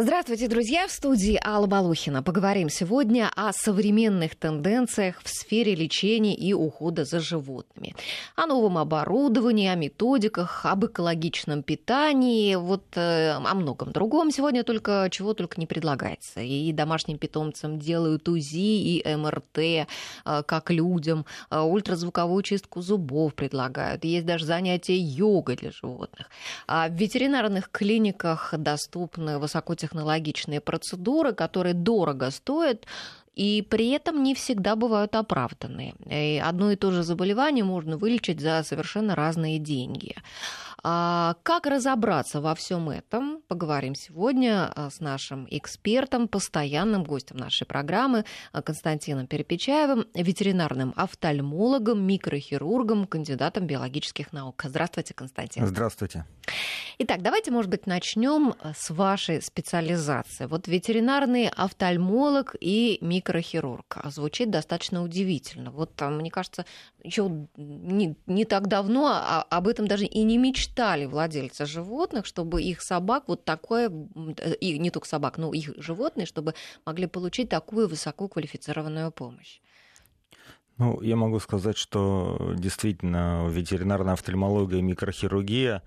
[0.00, 0.86] Здравствуйте, друзья!
[0.86, 2.22] В студии Алла Балухина.
[2.22, 7.96] Поговорим сегодня о современных тенденциях в сфере лечения и ухода за животными.
[8.36, 14.30] О новом оборудовании, о методиках, об экологичном питании, вот э, о многом другом.
[14.30, 16.42] Сегодня только чего только не предлагается.
[16.42, 19.86] И домашним питомцам делают УЗИ и МРТ, э,
[20.46, 21.26] как людям.
[21.50, 24.04] Э, ультразвуковую чистку зубов предлагают.
[24.04, 26.30] Есть даже занятия йогой для животных.
[26.68, 32.84] А в ветеринарных клиниках доступны высокотехнологичные технологичные процедуры, которые дорого стоят,
[33.38, 35.94] и при этом не всегда бывают оправданы.
[36.10, 40.16] И одно и то же заболевание можно вылечить за совершенно разные деньги.
[40.82, 47.66] А как разобраться во всем этом, поговорим сегодня а, с нашим экспертом, постоянным гостем нашей
[47.66, 54.62] программы а, Константином Перепечаевым, ветеринарным офтальмологом, микрохирургом, кандидатом биологических наук.
[54.64, 55.66] Здравствуйте, Константин.
[55.66, 56.24] Здравствуйте.
[56.98, 60.46] Итак, давайте, может быть, начнем с вашей специализации.
[60.46, 63.27] Вот ветеринарный офтальмолог и микрохирург.
[64.06, 65.70] Звучит достаточно удивительно.
[65.70, 66.64] Вот там, мне кажется,
[67.02, 72.62] еще не, не так давно а, об этом даже и не мечтали владельцы животных, чтобы
[72.62, 73.90] их собак вот такое,
[74.60, 76.54] и не только собак, но их животные, чтобы
[76.84, 79.60] могли получить такую высококвалифицированную помощь?
[80.78, 85.82] Ну, я могу сказать, что действительно ветеринарная офтальмология и микрохирургия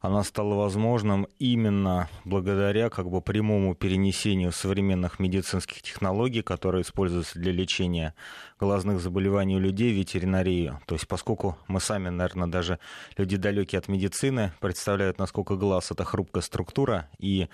[0.00, 7.52] она стала возможным именно благодаря как бы прямому перенесению современных медицинских технологий, которые используются для
[7.52, 8.14] лечения
[8.60, 10.80] глазных заболеваний у людей, ветеринарию.
[10.86, 12.78] То есть поскольку мы сами, наверное, даже
[13.16, 17.48] люди далекие от медицины, представляют, насколько глаз это хрупкая структура, и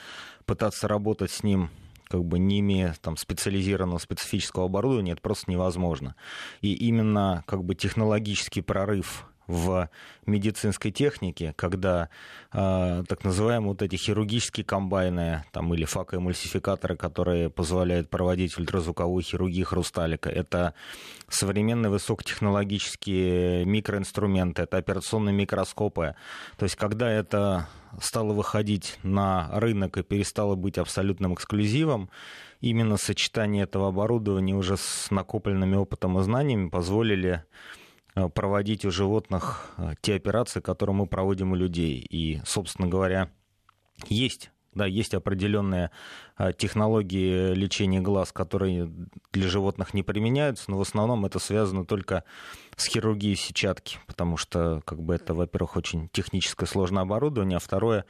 [0.45, 1.71] пытаться работать с ним
[2.09, 6.15] как бы не имея там специализированного специфического оборудования, это просто невозможно.
[6.61, 9.89] И именно как бы технологический прорыв в
[10.27, 12.09] медицинской технике, когда
[12.53, 19.67] э, так называемые вот эти хирургические комбайны там, или факоэмульсификаторы, которые позволяют проводить ультразвуковую хирургию
[19.67, 20.75] хрусталика, это
[21.29, 26.15] современные высокотехнологические микроинструменты, это операционные микроскопы.
[26.57, 27.69] То есть когда это
[28.01, 32.11] стало выходить на рынок и перестало быть абсолютным эксклюзивом,
[32.61, 37.45] именно сочетание этого оборудования уже с накопленными опытом и знаниями позволили
[38.29, 41.99] проводить у животных э, те операции, которые мы проводим у людей.
[42.09, 43.31] И, собственно говоря,
[44.09, 45.91] есть да, есть определенные
[46.37, 48.91] э, технологии лечения глаз, которые
[49.33, 52.25] для животных не применяются, но в основном это связано только
[52.77, 58.05] с хирургией сетчатки, потому что, как бы, это, во-первых, очень техническое сложное оборудование, а второе,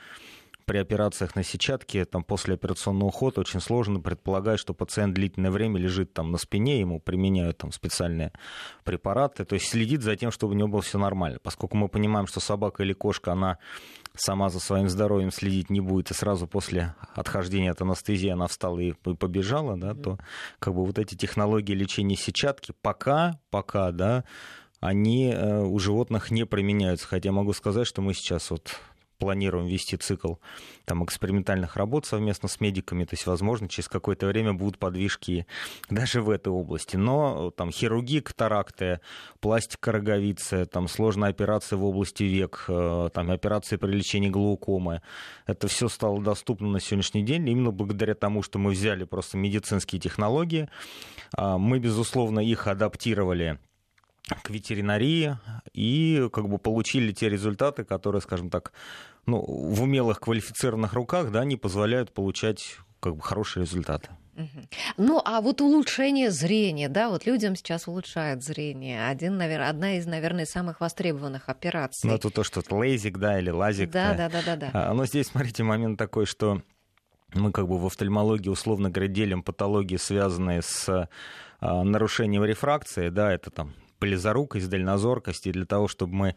[0.65, 5.79] при операциях на сетчатке, там, после операционного ухода очень сложно предполагать, что пациент длительное время
[5.79, 8.33] лежит там на спине, ему применяют там специальные
[8.85, 11.39] препараты, то есть следит за тем, чтобы у него было все нормально.
[11.43, 13.59] Поскольку мы понимаем, что собака или кошка, она
[14.17, 18.79] сама за своим здоровьем следить не будет, и сразу после отхождения от анестезии она встала
[18.79, 20.19] и побежала, да, то
[20.59, 24.25] как бы вот эти технологии лечения сетчатки пока, пока, да,
[24.85, 27.09] они э, у животных не применяются.
[27.09, 28.79] Хотя могу сказать, что мы сейчас вот
[29.19, 30.35] планируем вести цикл
[30.85, 35.47] там, экспериментальных работ совместно с медиками, то есть, возможно, через какое-то время будут подвижки
[35.91, 36.97] даже в этой области.
[36.97, 39.01] Но там хирургия катаракты,
[39.41, 45.03] пластика роговицы, там сложные операции в области век, э, там операции при лечении глаукомы,
[45.47, 50.01] это все стало доступно на сегодняшний день именно благодаря тому, что мы взяли просто медицинские
[50.01, 50.69] технологии,
[51.37, 53.59] а, мы, безусловно, их адаптировали
[54.43, 55.39] к ветеринарии
[55.73, 58.73] и как бы получили те результаты, которые, скажем так,
[59.27, 64.11] ну, в умелых квалифицированных руках, да, не позволяют получать как бы хорошие результаты.
[64.97, 69.07] Ну, а вот улучшение зрения, да, вот людям сейчас улучшает зрение.
[69.07, 72.09] Один, наверное, одна из, наверное, самых востребованных операций.
[72.11, 73.91] Ну, это то, что это лейзик, да, или лазик.
[73.91, 74.71] Да, да, да, да, да.
[74.73, 76.63] А, но здесь, смотрите, момент такой, что
[77.33, 81.09] мы как бы в офтальмологии условно говоря делим патологии, связанные с
[81.61, 86.35] а, нарушением рефракции, да, это там близорукость, дальнозоркость, и для того, чтобы мы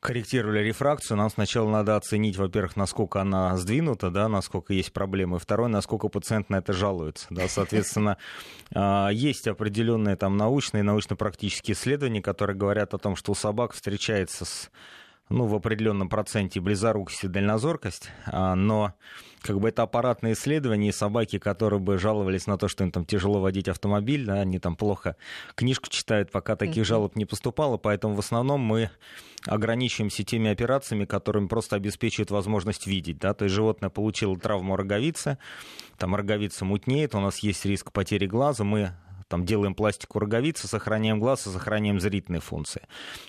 [0.00, 5.68] корректировали рефракцию, нам сначала надо оценить, во-первых, насколько она сдвинута, да, насколько есть проблемы, второе,
[5.68, 7.26] насколько пациент на это жалуется.
[7.30, 8.18] Да, соответственно,
[8.74, 14.44] а, есть определенные там научные, научно-практические исследования, которые говорят о том, что у собак встречается
[14.44, 14.70] с
[15.28, 18.94] ну, в определенном проценте близорукость и дальнозоркость, а, но
[19.40, 23.04] как бы это аппаратное исследование, и собаки, которые бы жаловались на то, что им там
[23.04, 25.16] тяжело водить автомобиль, да, они там плохо
[25.54, 28.90] книжку читают, пока таких жалоб не поступало, поэтому в основном мы
[29.46, 35.38] ограничиваемся теми операциями, которыми просто обеспечивают возможность видеть, да, то есть животное получило травму роговицы,
[35.98, 38.92] там роговица мутнеет, у нас есть риск потери глаза, мы
[39.32, 42.82] там делаем пластику роговицы, сохраняем глаз и сохраняем зрительные функции.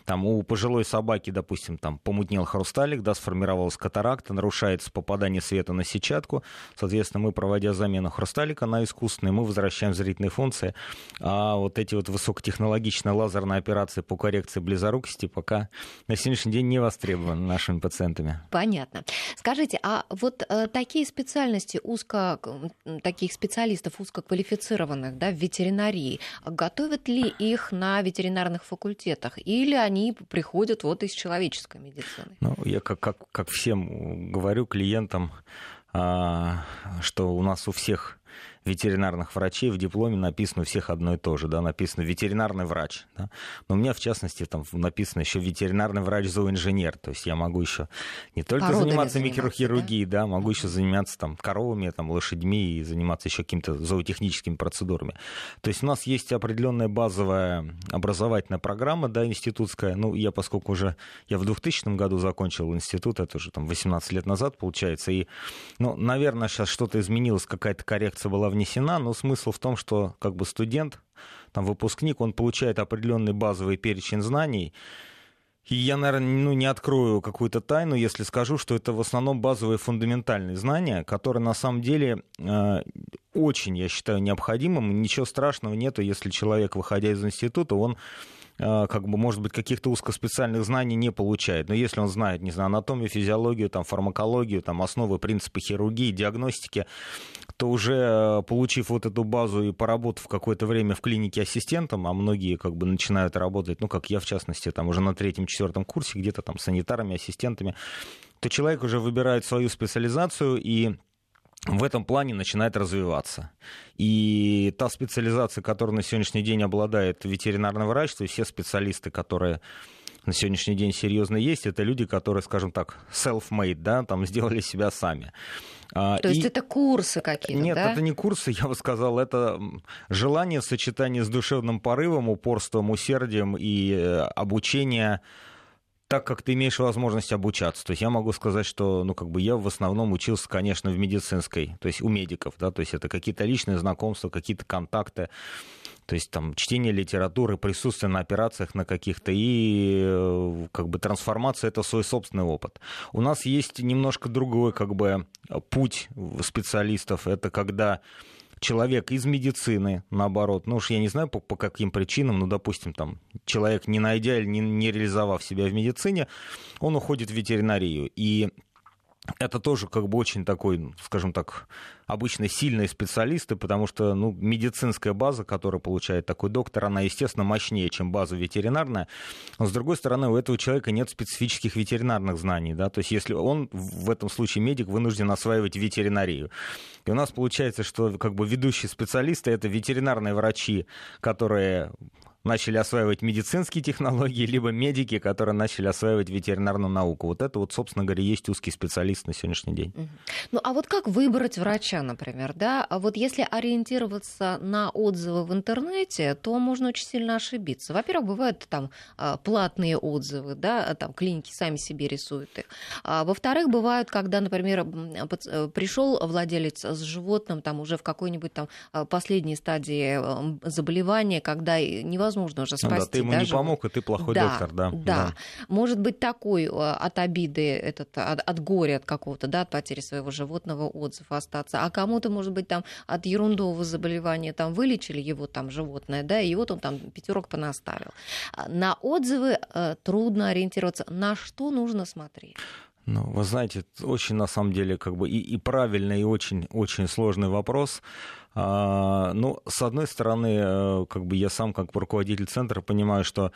[0.03, 5.85] Там у пожилой собаки, допустим, там помутнел хрусталик, да, сформировалась катаракта, нарушается попадание света на
[5.85, 6.43] сетчатку,
[6.75, 10.75] соответственно, мы, проводя замену хрусталика на искусственный, мы возвращаем зрительные функции,
[11.21, 15.69] а вот эти вот высокотехнологичные лазерные операции по коррекции близорукости пока
[16.09, 18.41] на сегодняшний день не востребованы нашими пациентами.
[18.51, 19.05] Понятно.
[19.37, 22.41] Скажите, а вот э, такие специальности узко,
[23.03, 25.92] таких специалистов узкоквалифицированных да, в ветеринарии,
[26.45, 32.35] готовят ли их на ветеринарных факультетах или они приходят вот из человеческой медицины?
[32.39, 35.31] Ну, я как, как, как всем говорю клиентам,
[35.93, 36.65] а,
[37.01, 38.19] что у нас у всех
[38.65, 43.05] ветеринарных врачей в дипломе написано у всех одно и то же, да, написано ветеринарный врач.
[43.17, 43.29] Да?
[43.67, 46.97] Но у меня, в частности, там написано еще ветеринарный врач-зооинженер.
[46.97, 47.89] То есть я могу еще
[48.35, 50.21] не только Породами заниматься микрохирургией, да?
[50.21, 55.13] да, могу еще заниматься там коровами, там, лошадьми и заниматься еще какими-то зоотехническими процедурами.
[55.61, 59.95] То есть у нас есть определенная базовая образовательная программа, да, институтская.
[59.95, 60.95] Ну, я, поскольку уже
[61.27, 65.27] я в 2000 году закончил институт, это уже там 18 лет назад, получается, и,
[65.79, 70.35] ну, наверное, сейчас что-то изменилось, какая-то коррекция была внесена, но смысл в том, что как
[70.35, 71.01] бы студент,
[71.51, 74.73] там, выпускник, он получает определенный базовый перечень знаний,
[75.65, 79.77] и я, наверное, ну, не открою какую-то тайну, если скажу, что это в основном базовые
[79.77, 82.83] фундаментальные знания, которые на самом деле э,
[83.33, 85.01] очень, я считаю, необходимым.
[85.01, 87.97] Ничего страшного нету, если человек, выходя из института, он
[88.63, 91.69] как бы, может быть, каких-то узкоспециальных знаний не получает.
[91.69, 96.85] Но если он знает, не знаю, анатомию, физиологию, там, фармакологию, там, основы, принципы хирургии, диагностики,
[97.57, 102.13] то уже э, получив вот эту базу и поработав какое-то время в клинике ассистентом, а
[102.13, 106.19] многие как бы начинают работать, ну, как я, в частности, там, уже на третьем-четвертом курсе,
[106.19, 107.75] где-то там санитарами, ассистентами,
[108.39, 110.95] то человек уже выбирает свою специализацию и
[111.65, 113.51] в этом плане начинает развиваться.
[113.97, 119.61] И та специализация, которой на сегодняшний день обладает ветеринарный врач, то есть все специалисты, которые
[120.25, 124.89] на сегодняшний день серьезно есть, это люди, которые, скажем так, self-made, да, там сделали себя
[124.89, 125.31] сами.
[125.93, 127.91] А, то есть это курсы какие-то, Нет, да?
[127.91, 129.59] это не курсы, я бы сказал, это
[130.09, 135.19] желание в сочетании с душевным порывом, упорством, усердием и э, обучение
[136.13, 137.83] так как ты имеешь возможность обучаться.
[137.83, 140.97] То есть я могу сказать, что ну, как бы я в основном учился, конечно, в
[140.99, 145.29] медицинской, то есть у медиков, да, то есть это какие-то личные знакомства, какие-то контакты,
[146.05, 151.69] то есть там чтение литературы, присутствие на операциях на каких-то и э, как бы трансформация
[151.69, 152.79] это свой собственный опыт.
[153.11, 155.25] У нас есть немножко другой как бы
[155.71, 156.09] путь
[156.41, 158.01] специалистов, это когда
[158.63, 162.93] человек из медицины, наоборот, ну уж я не знаю по, по каким причинам, ну, допустим,
[162.93, 166.27] там, человек, не найдя или не, не реализовав себя в медицине,
[166.79, 168.09] он уходит в ветеринарию.
[168.15, 168.49] И
[169.39, 171.67] это тоже как бы очень такой, скажем так,
[172.07, 177.89] обычно сильные специалисты, потому что ну, медицинская база, которую получает такой доктор, она, естественно, мощнее,
[177.89, 179.07] чем база ветеринарная.
[179.59, 182.73] Но, с другой стороны, у этого человека нет специфических ветеринарных знаний.
[182.73, 182.89] Да?
[182.89, 186.51] То есть, если он, в этом случае медик, вынужден осваивать ветеринарию.
[187.05, 190.85] И у нас получается, что как бы ведущие специалисты— это ветеринарные врачи,
[191.21, 191.91] которые
[192.43, 197.27] начали осваивать медицинские технологии, либо медики, которые начали осваивать ветеринарную науку.
[197.27, 199.93] Вот это вот, собственно говоря, есть узкий специалист на сегодняшний день.
[200.51, 202.85] Ну, а вот как выбрать врача, например, да?
[202.89, 207.93] А вот если ориентироваться на отзывы в интернете, то можно очень сильно ошибиться.
[207.93, 212.65] Во-первых, бывают там а, платные отзывы, да, там клиники сами себе рисуют их.
[213.03, 218.67] А, во-вторых, бывают, когда, например, э, пришел владелец с животным там уже в какой-нибудь там
[218.91, 220.19] а, последней стадии
[220.67, 222.87] заболевания, когда невозможно невозможно уже спасти.
[222.87, 223.45] Ну, да, ты ему даже...
[223.45, 224.89] не помог, и ты плохой да, доктор, да.
[224.91, 224.99] да.
[225.03, 225.33] Да.
[225.67, 230.01] Может быть такой э, от обиды, этот, от, от горя от какого-то, да, от потери
[230.01, 231.83] своего животного отзыв остаться.
[231.83, 236.55] А кому-то, может быть, там от ерундового заболевания там вылечили его там животное, да, и
[236.55, 238.11] вот он там пятерок понаставил.
[238.67, 241.05] На отзывы э, трудно ориентироваться.
[241.09, 242.55] На что нужно смотреть?
[243.05, 247.07] Ну, вы знаете, очень на самом деле как бы и, и правильный, и очень, очень
[247.07, 248.01] сложный вопрос.
[248.55, 253.51] А, ну, с одной стороны, э, как бы я сам как руководитель центра понимаю, что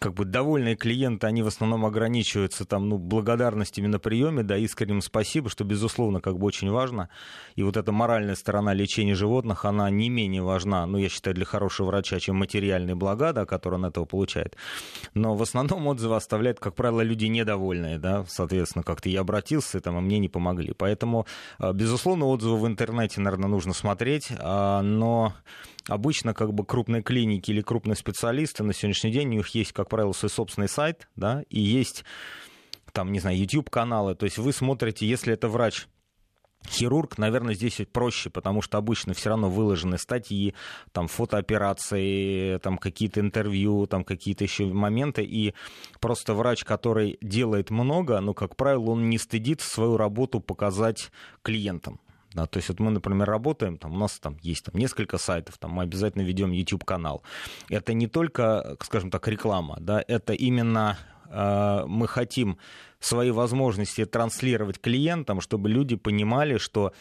[0.00, 5.02] как бы довольные клиенты, они в основном ограничиваются там, ну, благодарностями на приеме, да, искренним
[5.02, 7.10] спасибо, что, безусловно, как бы очень важно.
[7.54, 11.44] И вот эта моральная сторона лечения животных, она не менее важна, ну, я считаю, для
[11.44, 14.56] хорошего врача, чем материальные блага, да, которые он этого получает.
[15.12, 19.98] Но в основном отзывы оставляют, как правило, люди недовольные, да, соответственно, как-то я обратился, там,
[19.98, 20.72] а мне не помогли.
[20.72, 21.26] Поэтому,
[21.58, 25.34] э, безусловно, отзывы в интернете, наверное, нужно смотреть, а, но
[25.88, 29.88] обычно как бы крупные клиники или крупные специалисты на сегодняшний день, у них есть, как
[29.88, 32.04] правило, свой собственный сайт, да, и есть
[32.92, 35.86] там, не знаю, YouTube-каналы, то есть вы смотрите, если это врач
[36.68, 40.54] Хирург, наверное, здесь проще, потому что обычно все равно выложены статьи,
[40.92, 45.54] там фотооперации, там какие-то интервью, там какие-то еще моменты, и
[46.00, 51.10] просто врач, который делает много, ну, как правило, он не стыдит свою работу показать
[51.42, 51.98] клиентам.
[52.34, 55.58] Да, то есть вот мы, например, работаем, там, у нас там есть там, несколько сайтов,
[55.58, 57.22] там, мы обязательно ведем YouTube-канал.
[57.68, 60.96] Это не только, скажем так, реклама, да, это именно
[61.28, 62.58] э, мы хотим
[63.00, 66.92] свои возможности транслировать клиентам, чтобы люди понимали, что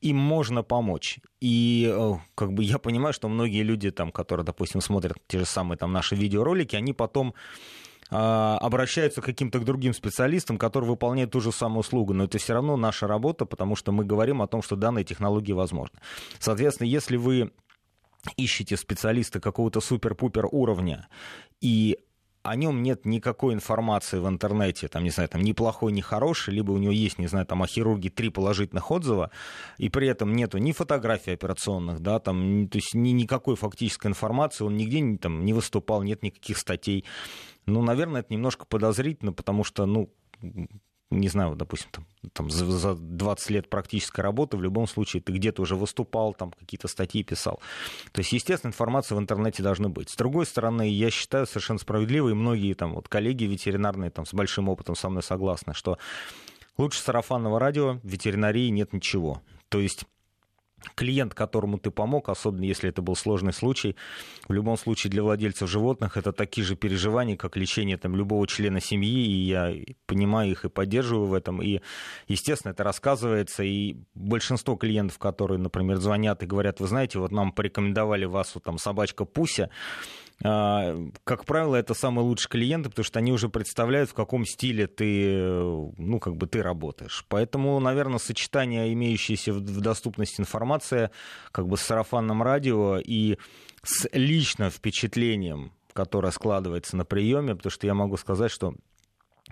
[0.00, 1.18] им можно помочь.
[1.40, 5.44] И э, как бы я понимаю, что многие люди, там, которые, допустим, смотрят те же
[5.44, 7.34] самые там, наши видеоролики, они потом
[8.10, 12.12] обращаются к каким-то другим специалистам, которые выполняют ту же самую услугу.
[12.12, 15.52] Но это все равно наша работа, потому что мы говорим о том, что данные технологии
[15.52, 15.98] возможны.
[16.38, 17.52] Соответственно, если вы
[18.36, 21.08] ищете специалиста какого-то супер-пупер уровня,
[21.60, 21.98] и
[22.42, 26.54] о нем нет никакой информации в интернете, там, не знаю, там, ни плохой, ни хороший,
[26.54, 29.30] либо у него есть, не знаю, там, о хирурге три положительных отзыва,
[29.76, 34.64] и при этом нету ни фотографий операционных, да, там, то есть ни, никакой фактической информации,
[34.64, 37.04] он нигде там, не выступал, нет никаких статей.
[37.66, 40.10] Ну, наверное, это немножко подозрительно, потому что, ну,
[41.10, 45.32] не знаю, допустим, там, там за, за 20 лет практической работы, в любом случае ты
[45.32, 47.60] где-то уже выступал, там какие-то статьи писал.
[48.12, 50.10] То есть, естественно, информация в интернете должна быть.
[50.10, 54.32] С другой стороны, я считаю совершенно справедливо, и многие там вот коллеги ветеринарные там с
[54.32, 55.98] большим опытом со мной согласны, что
[56.78, 59.42] лучше сарафанного радио в ветеринарии нет ничего.
[59.68, 60.04] То есть
[60.94, 63.96] клиент, которому ты помог, особенно если это был сложный случай,
[64.48, 68.80] в любом случае для владельцев животных это такие же переживания, как лечение там, любого члена
[68.80, 69.74] семьи, и я
[70.06, 71.62] понимаю их и поддерживаю в этом.
[71.62, 71.80] И,
[72.28, 77.52] естественно, это рассказывается, и большинство клиентов, которые, например, звонят и говорят, вы знаете, вот нам
[77.52, 79.70] порекомендовали вас, вот там собачка Пуся,
[80.42, 85.38] как правило, это самые лучшие клиенты, потому что они уже представляют, в каком стиле ты,
[85.42, 87.26] ну, как бы ты работаешь.
[87.28, 91.10] Поэтому, наверное, сочетание имеющейся в доступности информации,
[91.52, 93.36] как бы с сарафанным радио и
[93.82, 98.74] с личным впечатлением, которое складывается на приеме, потому что я могу сказать, что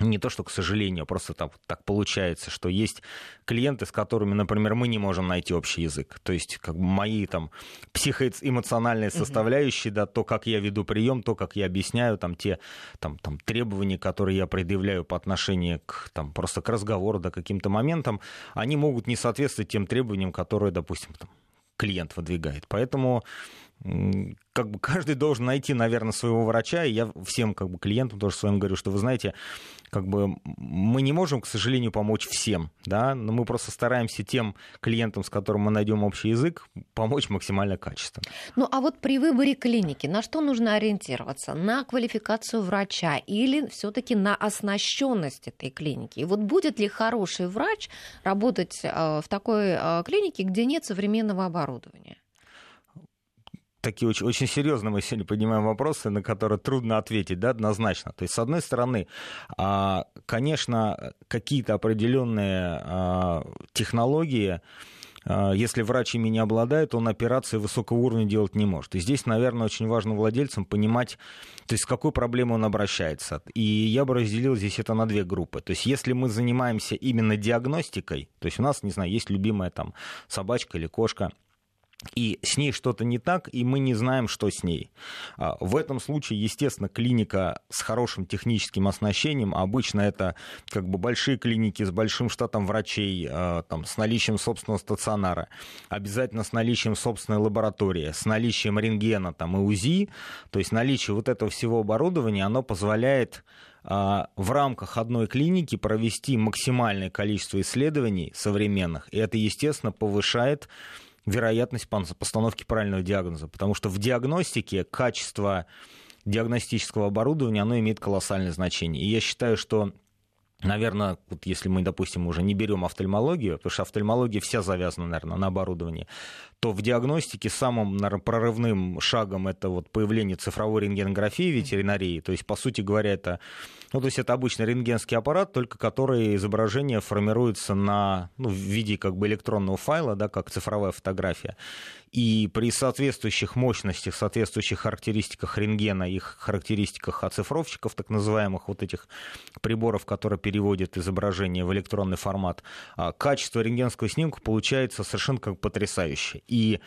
[0.01, 3.03] не то, что, к сожалению, просто так, так получается, что есть
[3.45, 6.19] клиенты, с которыми, например, мы не можем найти общий язык.
[6.23, 7.51] То есть, как бы мои там
[7.93, 12.59] психоэмоциональные составляющие, да, то, как я веду прием, то, как я объясняю, там, те
[12.99, 17.69] там, там, требования, которые я предъявляю по отношению к, там, просто к разговору, да, каким-то
[17.69, 18.21] моментам,
[18.55, 21.29] они могут не соответствовать тем требованиям, которые, допустим, там,
[21.79, 22.67] клиент выдвигает.
[22.69, 23.23] Поэтому
[24.53, 28.37] как бы каждый должен найти, наверное, своего врача, и я всем как бы клиентам тоже
[28.37, 29.35] своим говорю, что вы знаете,
[29.91, 34.57] как бы мы не можем, к сожалению, помочь всем, да, но мы просто стараемся тем
[34.81, 38.25] клиентам, с которыми мы найдем общий язык, помочь максимально качественно.
[38.57, 41.55] Ну а вот при выборе клиники на что нужно ориентироваться?
[41.55, 46.21] На квалификацию врача или все-таки на оснащенность этой клиники?
[46.21, 47.89] И вот будет ли хороший врач
[48.25, 52.17] работать э, в такой э, клинике, где нет современного оборудования?
[53.89, 58.13] Такие очень, очень серьезные мы сегодня поднимаем вопросы, на которые трудно ответить, да, однозначно.
[58.13, 59.07] То есть, с одной стороны,
[59.57, 64.61] а, конечно, какие-то определенные а, технологии,
[65.25, 68.95] а, если врач ими не обладает, он операции высокого уровня делать не может.
[68.95, 71.17] И здесь, наверное, очень важно владельцам понимать,
[71.67, 73.41] то есть с какой проблемой он обращается.
[73.55, 75.63] И я бы разделил здесь это на две группы.
[75.63, 79.71] То есть если мы занимаемся именно диагностикой, то есть у нас, не знаю, есть любимая
[79.71, 79.95] там
[80.29, 81.33] собачка или кошка,
[82.15, 84.91] и с ней что-то не так, и мы не знаем, что с ней.
[85.37, 90.37] А, в этом случае, естественно, клиника с хорошим техническим оснащением, обычно это
[90.71, 95.49] как бы большие клиники с большим штатом врачей, а, там, с наличием собственного стационара,
[95.89, 100.09] обязательно с наличием собственной лаборатории, с наличием рентгена там, и УЗИ,
[100.51, 103.45] то есть наличие вот этого всего оборудования, оно позволяет
[103.83, 110.69] а, в рамках одной клиники провести максимальное количество исследований современных, и это, естественно, повышает
[111.31, 113.49] вероятность постановки правильного диагноза.
[113.49, 115.67] Потому что в диагностике качество
[116.25, 119.03] диагностического оборудования, оно имеет колоссальное значение.
[119.03, 119.93] И я считаю, что
[120.63, 125.37] Наверное, вот если мы, допустим, уже не берем офтальмологию, потому что офтальмология вся завязана, наверное,
[125.37, 126.09] на оборудовании,
[126.59, 132.19] то в диагностике самым наверное, прорывным шагом это вот появление цифровой рентгенографии ветеринарии.
[132.19, 133.39] То есть, по сути говоря, это,
[133.93, 138.99] ну, то есть это обычный рентгенский аппарат, только который изображение формируется на, ну, в виде
[138.99, 141.57] как бы электронного файла, да, как цифровая фотография.
[142.13, 149.09] И при соответствующих мощностях, соответствующих характеристиках рентгена, их характеристиках оцифровщиков, так называемых вот этих
[149.61, 152.63] приборов, которые переводят изображение в электронный формат,
[152.97, 156.43] а, качество рентгенского снимка получается совершенно как потрясающе.
[156.49, 156.81] И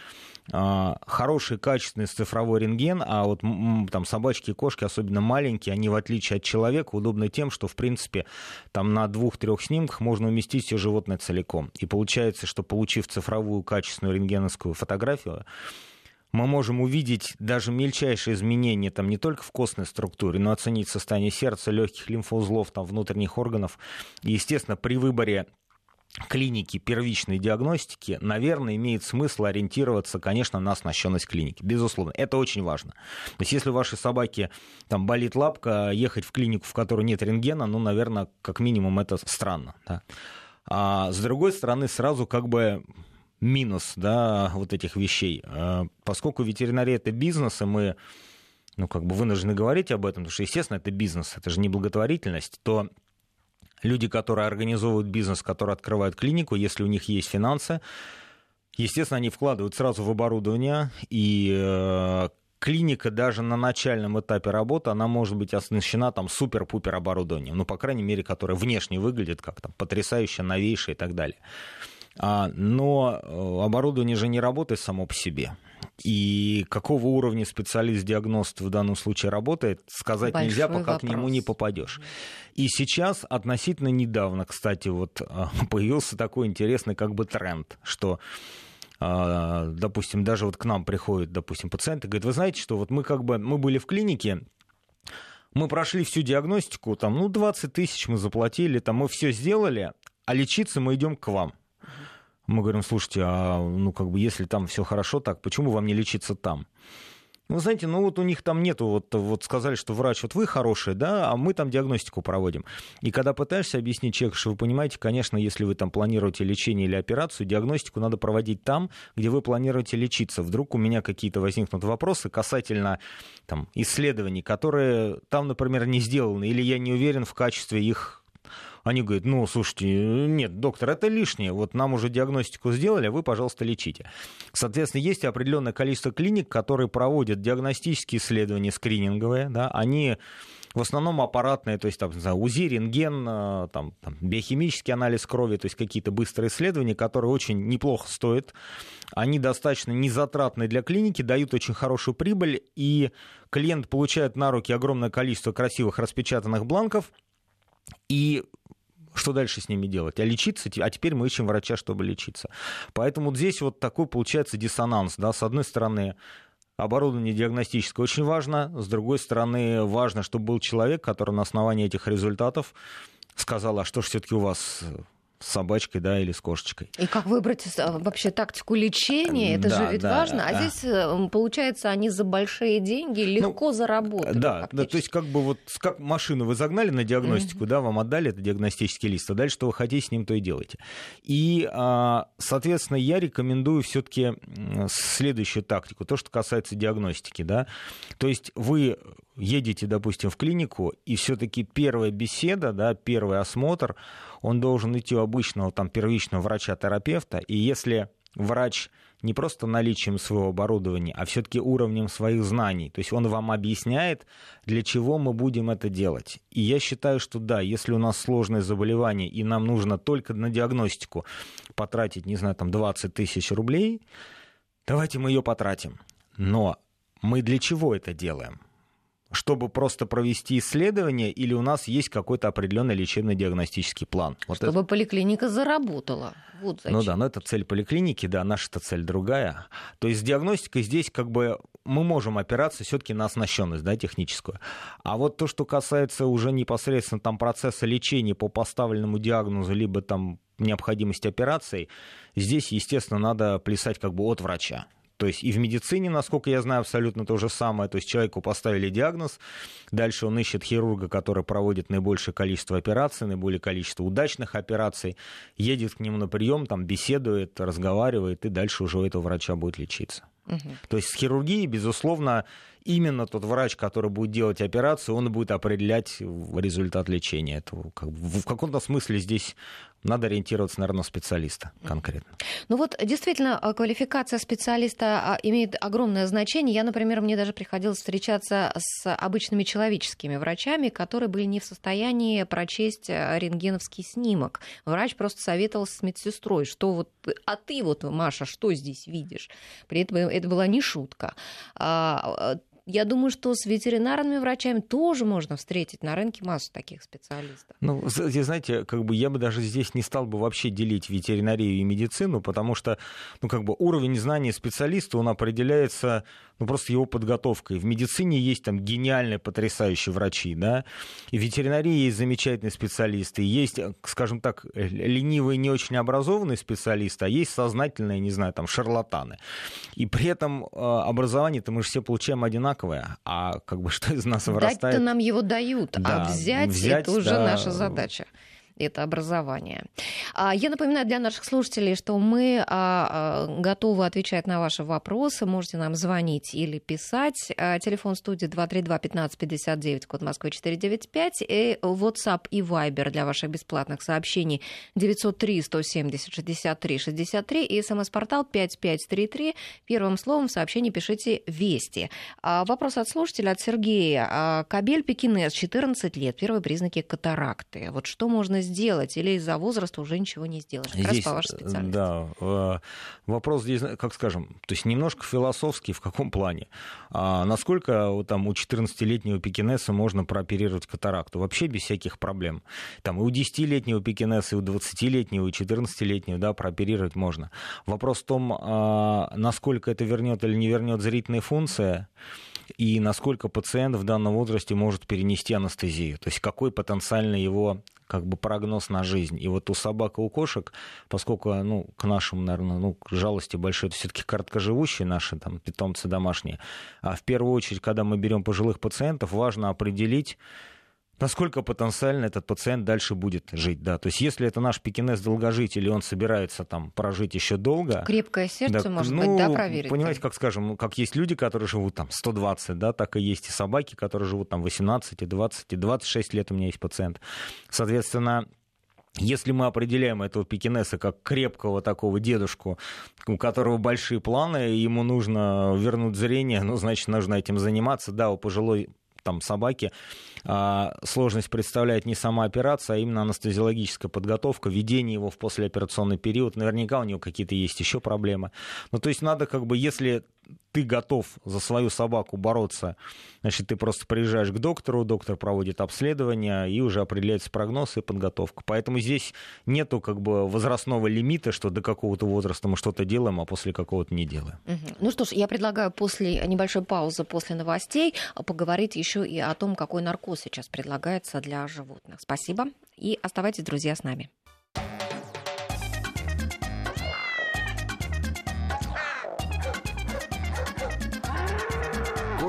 [0.52, 6.38] хороший, качественный цифровой рентген, а вот там собачки и кошки, особенно маленькие, они в отличие
[6.38, 8.26] от человека удобны тем, что в принципе
[8.72, 11.72] там на двух-трех снимках можно уместить все животное целиком.
[11.80, 15.46] И получается, что получив цифровую качественную рентгеновскую фотографию,
[16.32, 21.32] мы можем увидеть даже мельчайшие изменения там не только в костной структуре, но оценить состояние
[21.32, 23.78] сердца, легких лимфоузлов, там, внутренних органов.
[24.24, 25.48] И, естественно, при выборе
[26.28, 31.64] клиники первичной диагностики, наверное, имеет смысл ориентироваться, конечно, на оснащенность клиники.
[31.64, 32.92] Безусловно, это очень важно.
[32.92, 34.50] То есть, если у вашей собаки
[34.88, 39.18] там болит лапка, ехать в клинику, в которой нет рентгена, ну, наверное, как минимум это
[39.18, 39.76] странно.
[39.88, 40.02] Да?
[40.66, 42.84] А с другой стороны, сразу как бы
[43.40, 45.42] минус да, вот этих вещей.
[45.46, 47.96] А, поскольку ветеринария это бизнес, и мы
[48.78, 51.70] ну, как бы вынуждены говорить об этом, потому что, естественно, это бизнес, это же не
[51.70, 52.90] благотворительность, то
[53.84, 57.82] люди, которые организовывают бизнес, которые открывают клинику, если у них есть финансы,
[58.78, 65.08] естественно, они вкладывают сразу в оборудование, и э, клиника даже на начальном этапе работы, она
[65.08, 69.74] может быть оснащена там супер-пупер оборудованием, ну, по крайней мере, которое внешне выглядит как там
[69.78, 71.38] потрясающе, новейшее и так далее.
[72.18, 75.56] А, но э, оборудование же не работает само по себе.
[76.04, 81.00] И какого уровня специалист-диагност в данном случае работает, сказать Большой нельзя, пока вопрос.
[81.00, 82.02] к нему не попадешь.
[82.56, 88.20] И сейчас, относительно недавно, кстати, вот а, появился такой интересный как бы тренд, что
[89.00, 93.04] а, допустим, даже вот к нам приходят, допустим, пациенты, говорят, вы знаете, что вот мы
[93.04, 94.42] как бы, мы были в клинике,
[95.54, 99.94] мы прошли всю диагностику, там, ну, 20 тысяч мы заплатили, там, мы все сделали,
[100.26, 101.54] а лечиться мы идем к вам.
[102.52, 105.94] Мы говорим, слушайте, а ну как бы если там все хорошо, так почему вам не
[105.94, 106.68] лечиться там?
[107.48, 110.48] Ну, знаете, ну вот у них там нету, вот, вот сказали, что врач, вот вы
[110.48, 112.64] хороший, да, а мы там диагностику проводим.
[113.02, 116.96] И когда пытаешься объяснить человеку, что вы понимаете, конечно, если вы там планируете лечение или
[116.96, 120.44] операцию, диагностику надо проводить там, где вы планируете лечиться.
[120.44, 123.00] Вдруг у меня какие-то возникнут вопросы касательно
[123.48, 128.21] там, исследований, которые там, например, не сделаны, или я не уверен в качестве их
[128.84, 133.24] они говорят, ну, слушайте, нет, доктор, это лишнее, вот нам уже диагностику сделали, а вы,
[133.24, 134.10] пожалуйста, лечите.
[134.54, 140.18] Соответственно, есть определенное количество клиник, которые проводят диагностические исследования скрининговые, да, они
[140.74, 145.58] в основном аппаратные, то есть там, знаю, УЗИ, рентген, э, там, там, биохимический анализ крови,
[145.58, 148.54] то есть какие-то быстрые исследования, которые очень неплохо стоят.
[149.14, 153.12] Они достаточно незатратны для клиники, дают очень хорошую прибыль, и
[153.50, 157.12] клиент получает на руки огромное количество красивых распечатанных бланков,
[158.08, 158.44] и
[159.14, 160.20] что дальше с ними делать?
[160.20, 160.70] А лечиться?
[160.80, 162.50] А теперь мы ищем врача, чтобы лечиться.
[162.94, 165.16] Поэтому вот здесь вот такой получается диссонанс.
[165.18, 165.34] Да?
[165.34, 166.16] С одной стороны,
[166.78, 172.08] оборудование диагностическое очень важно, с другой стороны, важно, чтобы был человек, который на основании этих
[172.08, 172.74] результатов
[173.36, 174.84] сказал, а что же все-таки у вас
[175.42, 176.90] с собачкой, да, или с кошечкой.
[176.98, 180.46] И как выбрать э, вообще тактику лечения, это да, же ведь да, важно.
[180.46, 180.68] А да.
[180.68, 184.38] здесь, э, получается, они за большие деньги легко ну, заработали.
[184.38, 187.68] Да, да, то есть как бы вот как машину вы загнали на диагностику, mm-hmm.
[187.68, 190.40] да, вам отдали этот диагностический лист, а дальше что вы хотите с ним, то и
[190.40, 190.78] делайте.
[191.24, 194.34] И, а, соответственно, я рекомендую все-таки
[194.88, 197.68] следующую тактику, то, что касается диагностики, да.
[198.18, 198.98] То есть вы
[199.38, 203.96] едете, допустим, в клинику, и все-таки первая беседа, да, первый осмотр,
[204.42, 208.90] он должен идти у обычного там первичного врача-терапевта, и если врач
[209.22, 212.90] не просто наличием своего оборудования, а все-таки уровнем своих знаний.
[212.90, 214.26] То есть он вам объясняет,
[214.66, 216.40] для чего мы будем это делать.
[216.50, 220.50] И я считаю, что да, если у нас сложное заболевание, и нам нужно только на
[220.50, 221.26] диагностику
[221.76, 224.02] потратить, не знаю, там 20 тысяч рублей,
[224.88, 226.00] давайте мы ее потратим.
[226.38, 226.78] Но
[227.22, 228.60] мы для чего это делаем?
[229.32, 234.38] Чтобы просто провести исследование, или у нас есть какой-то определенный лечебно-диагностический план?
[234.48, 234.84] Вот чтобы это...
[234.84, 236.34] поликлиника заработала.
[236.62, 236.98] Вот зачем.
[236.98, 239.68] Ну да, но это цель поликлиники, да, наша-то цель другая.
[240.00, 244.60] То есть с диагностикой здесь как бы мы можем опираться все-таки на оснащенность да, техническую.
[245.04, 250.40] А вот то, что касается уже непосредственно там процесса лечения по поставленному диагнозу, либо там
[250.60, 251.90] необходимости операции,
[252.36, 254.86] здесь, естественно, надо плясать как бы от врача.
[255.22, 257.88] То есть и в медицине, насколько я знаю, абсолютно то же самое.
[257.88, 259.40] То есть человеку поставили диагноз,
[259.92, 265.16] дальше он ищет хирурга, который проводит наибольшее количество операций, наиболее количество удачных операций,
[265.58, 269.78] едет к нему на прием, там беседует, разговаривает, и дальше уже у этого врача будет
[269.78, 270.24] лечиться.
[270.48, 270.60] Угу.
[270.90, 272.46] То есть с хирургией, безусловно,
[272.84, 277.58] именно тот врач, который будет делать операцию, он будет определять результат лечения.
[277.58, 279.56] Это как в каком-то смысле здесь
[280.04, 282.32] надо ориентироваться, наверное, на специалиста конкретно.
[282.70, 286.74] Ну вот действительно а, квалификация специалиста а, имеет огромное значение.
[286.74, 292.44] Я, например, мне даже приходилось встречаться с обычными человеческими врачами, которые были не в состоянии
[292.44, 294.62] прочесть а, рентгеновский снимок.
[294.86, 297.10] Врач просто советовался с медсестрой, что вот,
[297.46, 299.50] а ты вот, Маша, что здесь видишь?
[299.88, 301.36] При этом это была не шутка
[302.86, 307.76] я думаю, что с ветеринарными врачами тоже можно встретить на рынке массу таких специалистов.
[307.80, 311.84] Ну, знаете, как бы я бы даже здесь не стал бы вообще делить ветеринарию и
[311.84, 312.98] медицину, потому что,
[313.42, 316.24] ну, как бы уровень знания специалиста, он определяется
[316.62, 317.80] ну, просто его подготовкой.
[317.80, 320.86] В медицине есть там гениальные, потрясающие врачи, да,
[321.32, 327.28] и в ветеринарии есть замечательные специалисты, есть, скажем так, ленивые, не очень образованные специалисты, а
[327.28, 329.40] есть сознательные, не знаю, там, шарлатаны.
[329.96, 334.26] И при этом а, образование-то мы же все получаем одинаковое, а как бы что из
[334.26, 334.82] нас вырастает?
[334.82, 338.28] Дать-то нам его дают, а да, а взять, взять это уже да, наша задача
[338.78, 339.84] это образование.
[340.34, 345.46] А, я напоминаю для наших слушателей, что мы а, а, готовы отвечать на ваши вопросы.
[345.46, 347.52] Можете нам звонить или писать.
[347.82, 351.44] Телефон студии 232-1559, код Москвы 495.
[351.48, 354.62] И WhatsApp и Viber для ваших бесплатных сообщений
[354.98, 357.66] 903-170-63-63.
[357.66, 359.56] И смс-портал 5533.
[359.86, 362.10] Первым словом в сообщении пишите «Вести».
[362.42, 364.66] Вопрос от слушателя, от Сергея.
[364.70, 366.38] Кабель Пекинес, 14 лет.
[366.38, 367.90] Первые признаки катаракты.
[367.92, 369.12] Вот что можно сделать?
[369.12, 370.92] сделать, или из-за возраста уже ничего не сделаешь?
[370.92, 371.94] Как здесь, раз по вашей специальности.
[371.94, 372.80] Да, э,
[373.28, 376.68] вопрос здесь, как скажем, то есть немножко философский, в каком плане?
[377.10, 381.40] А насколько там у 14-летнего пекинеса можно прооперировать катаракту?
[381.40, 382.64] Вообще без всяких проблем.
[383.02, 387.52] Там и у 10-летнего пекинеса, и у 20-летнего, и 14-летнего, да, прооперировать можно.
[387.86, 392.08] Вопрос в том, а, насколько это вернет или не вернет зрительные функции,
[392.78, 398.26] и насколько пациент в данном возрасте может перенести анестезию, то есть какой потенциальный его как
[398.26, 399.42] бы прогноз на жизнь.
[399.42, 400.74] И вот у собак и у кошек,
[401.08, 406.10] поскольку, ну, к нашему, наверное, ну, к жалости большой, это все-таки короткоживущие наши там питомцы
[406.10, 406.60] домашние,
[407.02, 410.38] а в первую очередь, когда мы берем пожилых пациентов, важно определить,
[411.22, 413.82] насколько потенциально этот пациент дальше будет жить.
[413.82, 413.98] Да.
[413.98, 418.04] То есть если это наш пекинес долгожитель, и он собирается там прожить еще долго...
[418.06, 419.90] Крепкое сердце, да, может ну, быть, да, проверить?
[419.90, 423.48] Понимаете, как скажем, ну, как есть люди, которые живут там 120, да, так и есть
[423.48, 427.22] и собаки, которые живут там 18, и 20, и 26 лет у меня есть пациент.
[427.70, 428.48] Соответственно,
[429.18, 432.80] если мы определяем этого пекинеса как крепкого такого дедушку,
[433.28, 438.12] у которого большие планы, ему нужно вернуть зрение, ну, значит, нужно этим заниматься.
[438.12, 438.90] Да, у пожилой
[439.24, 439.92] там собаки,
[440.44, 446.56] а, сложность представляет не сама операция, а именно анестезиологическая подготовка, введение его в послеоперационный период.
[446.56, 448.52] Наверняка у него какие-то есть еще проблемы.
[448.92, 450.24] Ну, то есть надо как бы, если
[450.72, 452.96] ты готов за свою собаку бороться,
[453.42, 458.64] значит, ты просто приезжаешь к доктору, доктор проводит обследование, и уже определяется прогноз и подготовка.
[458.66, 459.34] Поэтому здесь
[459.66, 464.14] нету как бы возрастного лимита, что до какого-то возраста мы что-то делаем, а после какого-то
[464.14, 464.58] не делаем.
[464.66, 464.96] Угу.
[465.02, 468.14] Ну что ж, я предлагаю после небольшой паузы, после новостей,
[468.46, 472.20] поговорить еще и о том, какой наркоз сейчас предлагается для животных.
[472.22, 474.30] Спасибо и оставайтесь, друзья, с нами.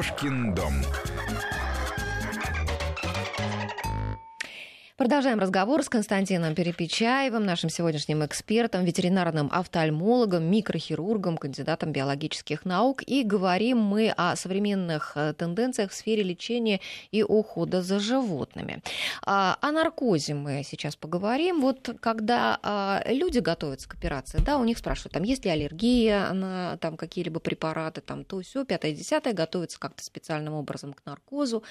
[0.02, 0.74] Кошкин дом.
[4.98, 13.02] Продолжаем разговор с Константином Перепечаевым, нашим сегодняшним экспертом, ветеринарным офтальмологом, микрохирургом, кандидатом биологических наук.
[13.06, 18.82] И говорим мы о современных э, тенденциях в сфере лечения и ухода за животными.
[19.24, 21.62] А, о наркозе мы сейчас поговорим.
[21.62, 26.30] Вот когда а, люди готовятся к операции, да, у них спрашивают, там есть ли аллергия
[26.34, 31.64] на там, какие-либо препараты, там то все, пятое, десятое, готовятся как-то специальным образом к наркозу.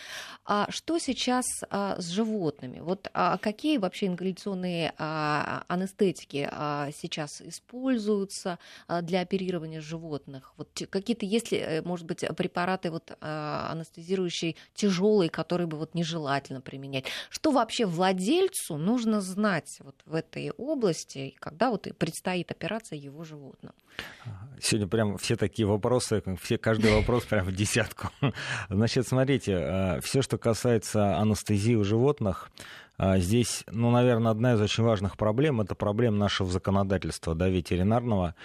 [0.44, 2.80] А что сейчас а, с животными?
[2.80, 3.10] Вот
[3.42, 8.58] какие вообще ингаляционные а, анестетики а, сейчас используются
[8.88, 10.54] а, для оперирования животных?
[10.58, 16.62] Вот какие-то, есть ли, э, может быть, препараты вот, анестезирующие тяжелые, которые бы вот нежелательно
[16.62, 17.06] применять?
[17.30, 23.76] Что вообще владельцу нужно знать вот в этой области, когда вот предстоит операция его животного?
[24.60, 28.10] Сегодня прям все такие вопросы, все, каждый вопрос прям в десятку.
[28.70, 32.50] Значит, смотрите, все, что касается анестезии у животных,
[32.91, 38.36] а здесь, ну, наверное, одна из очень важных проблем– это проблема нашего законодательства, да, ветеринарного.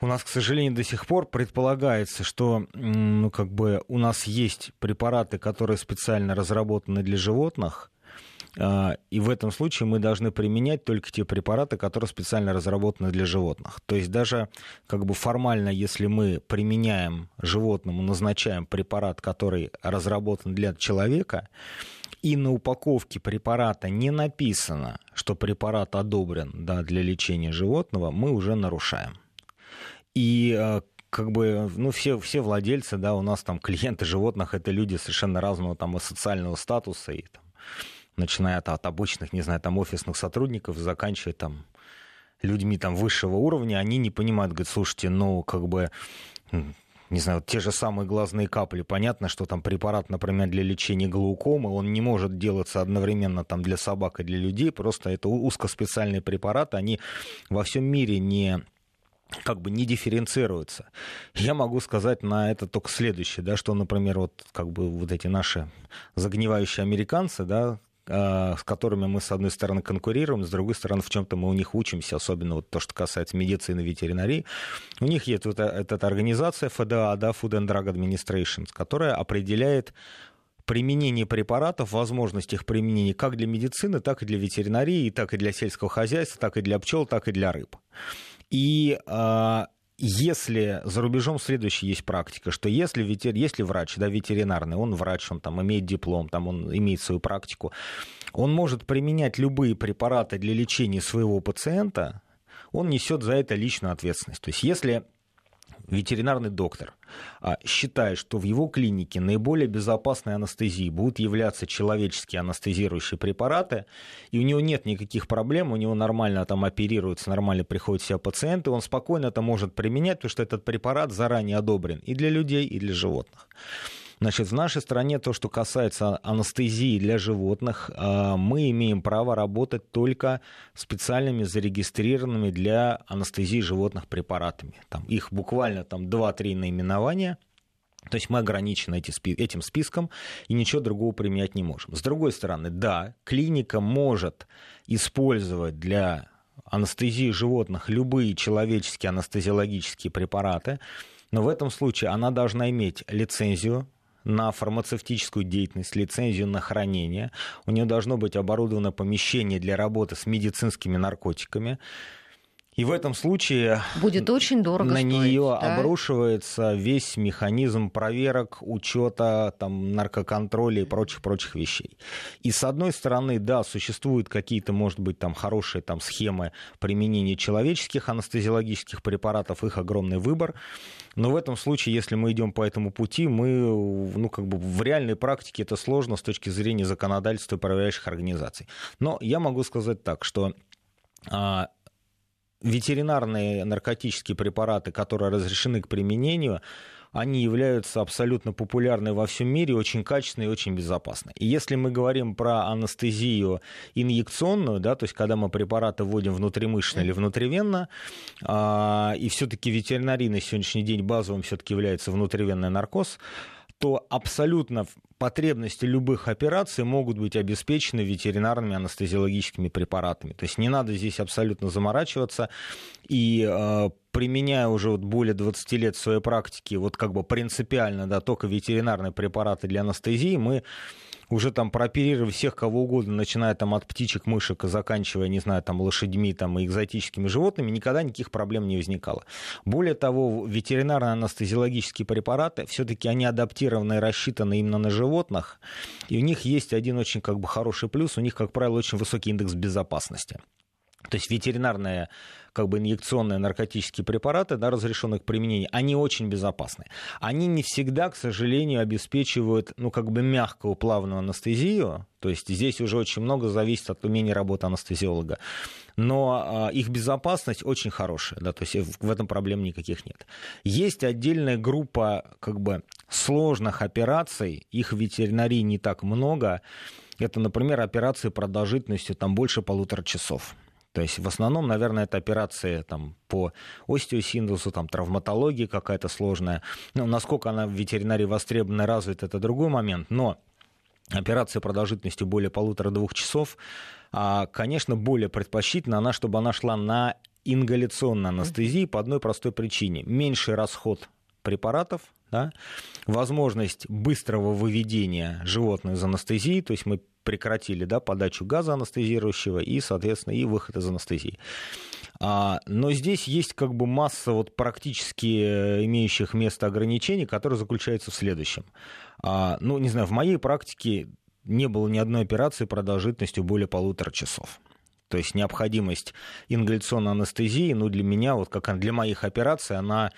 [0.00, 4.72] У нас, к сожалению, до сих пор предполагается, что ну, как бы у нас есть
[4.78, 7.90] препараты, которые специально разработаны для животных,
[8.58, 13.24] а, и в этом случае мы должны применять только те препараты, которые специально разработаны для
[13.24, 13.80] животных.
[13.86, 14.48] То есть даже
[14.86, 21.48] как бы формально, если мы применяем животному, назначаем препарат, который разработан для человека,
[22.22, 28.54] и на упаковке препарата не написано, что препарат одобрен да, для лечения животного, мы уже
[28.54, 29.18] нарушаем.
[30.14, 34.70] И а, как бы, ну, все, все владельцы, да, у нас там клиенты животных, это
[34.70, 37.42] люди совершенно разного там и социального статуса, и там,
[38.16, 41.64] начиная от обычных, не знаю, там офисных сотрудников, заканчивая там
[42.42, 45.90] людьми там высшего уровня, они не понимают, говорят, слушайте, ну, как бы,
[47.10, 48.82] не знаю, те же самые глазные капли.
[48.82, 53.76] Понятно, что там препарат, например, для лечения глаукомы, он не может делаться одновременно там для
[53.76, 57.00] собак и для людей, просто это узкоспециальные препараты, они
[57.50, 58.62] во всем мире не
[59.44, 60.90] как бы не дифференцируются.
[61.34, 65.26] Я могу сказать на это только следующее, да, что, например, вот как бы вот эти
[65.26, 65.68] наши
[66.16, 67.78] загнивающие американцы, да,
[68.10, 71.74] с которыми мы, с одной стороны, конкурируем, с другой стороны, в чем-то мы у них
[71.74, 74.44] учимся, особенно вот то, что касается медицины, ветеринарии.
[75.00, 79.94] У них есть вот эта, эта организация FDA, да, Food and Drug Administration, которая определяет
[80.64, 85.52] применение препаратов, возможность их применения как для медицины, так и для ветеринарии, так и для
[85.52, 87.76] сельского хозяйства, так и для пчел, так и для рыб.
[88.50, 89.64] И э,
[90.00, 95.30] если за рубежом следующая есть практика, что если, ветер, если врач, да, ветеринарный, он врач,
[95.30, 97.72] он там имеет диплом, там он имеет свою практику,
[98.32, 102.22] он может применять любые препараты для лечения своего пациента,
[102.72, 104.40] он несет за это личную ответственность.
[104.40, 105.04] То есть если
[105.90, 106.94] ветеринарный доктор
[107.40, 113.86] а, считает, что в его клинике наиболее безопасной анестезией будут являться человеческие анестезирующие препараты,
[114.30, 118.70] и у него нет никаких проблем, у него нормально там оперируются, нормально приходят все пациенты,
[118.70, 122.78] он спокойно это может применять, потому что этот препарат заранее одобрен и для людей, и
[122.78, 123.48] для животных.
[124.20, 129.90] Значит, в нашей стране то, что касается анестезии для животных, а, мы имеем право работать
[129.90, 130.42] только
[130.74, 134.74] специальными зарегистрированными для анестезии животных препаратами.
[134.90, 137.38] Там, их буквально там 2-3 наименования–
[138.08, 140.08] то есть мы ограничены этим списком
[140.48, 141.94] и ничего другого применять не можем.
[141.94, 144.46] С другой стороны, да, клиника может
[144.86, 146.28] использовать для
[146.64, 150.80] анестезии животных любые человеческие анестезиологические препараты,
[151.30, 153.86] но в этом случае она должна иметь лицензию
[154.24, 157.30] на фармацевтическую деятельность, лицензию на хранение.
[157.66, 161.78] У нее должно быть оборудовано помещение для работы с медицинскими наркотиками.
[162.80, 165.76] И в этом случае будет очень дорого на стоить, нее да?
[165.76, 171.98] обрушивается весь механизм проверок, учета, там, наркоконтроля и прочих-прочих вещей.
[172.42, 178.08] И с одной стороны, да, существуют какие-то, может быть, там хорошие там, схемы применения человеческих
[178.08, 180.54] анестезиологических препаратов, их огромный выбор.
[181.16, 184.80] Но в этом случае, если мы идем по этому пути, мы, ну, как бы в
[184.80, 188.66] реальной практике это сложно с точки зрения законодательства и проверяющих организаций.
[189.00, 190.54] Но я могу сказать так, что
[191.28, 191.68] а,
[192.62, 196.60] ветеринарные наркотические препараты, которые разрешены к применению,
[197.12, 201.32] они являются абсолютно популярны во всем мире, очень качественные и очень безопасны.
[201.34, 203.60] И если мы говорим про анестезию
[203.94, 207.88] инъекционную, да, то есть когда мы препараты вводим внутримышечно или внутривенно,
[208.42, 213.18] а, и все-таки ветеринарий на сегодняшний день базовым все-таки является внутривенный наркоз,
[213.80, 220.34] то абсолютно потребности любых операций могут быть обеспечены ветеринарными анестезиологическими препаратами.
[220.34, 222.50] То есть не надо здесь абсолютно заморачиваться.
[223.08, 228.20] И э, применяя уже вот более 20 лет своей практике вот как бы принципиально да,
[228.20, 230.62] только ветеринарные препараты для анестезии, мы
[231.30, 235.80] уже там прооперировали всех кого угодно, начиная там от птичек, мышек заканчивая, не знаю, там
[235.80, 239.24] лошадьми там, и экзотическими животными, никогда никаких проблем не возникало.
[239.64, 245.60] Более того, ветеринарные анестезиологические препараты, все-таки они адаптированы и рассчитаны именно на животных,
[246.08, 248.98] и у них есть один очень как бы хороший плюс, у них, как правило, очень
[248.98, 250.40] высокий индекс безопасности.
[251.08, 252.08] То есть ветеринарные
[252.52, 256.86] как бы инъекционные наркотические препараты, да, разрешенные к применению, они очень безопасны.
[257.20, 262.80] Они не всегда, к сожалению, обеспечивают, ну, как бы мягкую плавную анестезию, то есть здесь
[262.80, 265.38] уже очень много зависит от умения работы анестезиолога.
[265.96, 270.26] Но э, их безопасность очень хорошая, да, то есть в этом проблем никаких нет.
[270.64, 276.62] Есть отдельная группа как бы сложных операций, их в ветеринарии не так много.
[277.18, 280.56] Это, например, операции продолжительностью там больше полутора часов.
[280.92, 283.52] То есть в основном, наверное, это операция там, по
[283.86, 286.62] остеосиндусу, там, травматологии какая-то сложная.
[286.94, 290.10] Ну, насколько она в ветеринарии востребована и развита, это другой момент.
[290.10, 290.38] Но
[291.10, 293.56] операция продолжительностью более полутора-двух часов,
[294.12, 300.02] а, конечно, более предпочтительна она, чтобы она шла на ингаляционной анестезии по одной простой причине.
[300.02, 301.08] Меньший расход
[301.42, 302.52] препаратов, да,
[303.06, 309.80] возможность быстрого выведения животных из анестезии, то есть мы прекратили да, подачу газа анестезирующего и,
[309.80, 311.38] соответственно, и выход из анестезии.
[312.20, 318.10] А, но здесь есть как бы масса вот практически э, имеющих место ограничений, которые заключаются
[318.10, 318.64] в следующем.
[319.22, 321.08] А, ну, не знаю, в моей практике
[321.44, 324.60] не было ни одной операции продолжительностью более полутора часов.
[325.08, 326.14] То есть необходимость
[326.48, 330.12] ингаляционной анестезии, ну, для меня, вот как для моих операций, она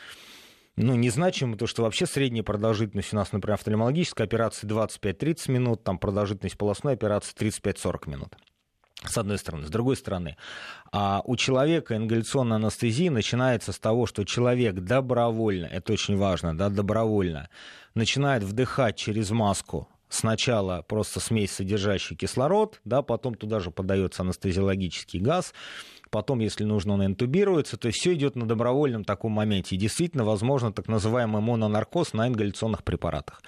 [0.76, 5.98] ну, незначимо, то что вообще средняя продолжительность у нас, например, офтальмологической операции 25-30 минут, там
[5.98, 8.36] продолжительность полостной операции 35-40 минут.
[9.04, 9.66] С одной стороны.
[9.66, 10.36] С другой стороны,
[10.92, 16.68] а у человека ингаляционная анестезия начинается с того, что человек добровольно, это очень важно, да,
[16.68, 17.48] добровольно,
[17.94, 25.18] начинает вдыхать через маску сначала просто смесь, содержащая кислород, да, потом туда же подается анестезиологический
[25.20, 25.52] газ,
[26.12, 29.74] потом, если нужно, он интубируется, то есть все идет на добровольном таком моменте.
[29.74, 33.42] И действительно, возможно, так называемый мононаркоз на ингаляционных препаратах.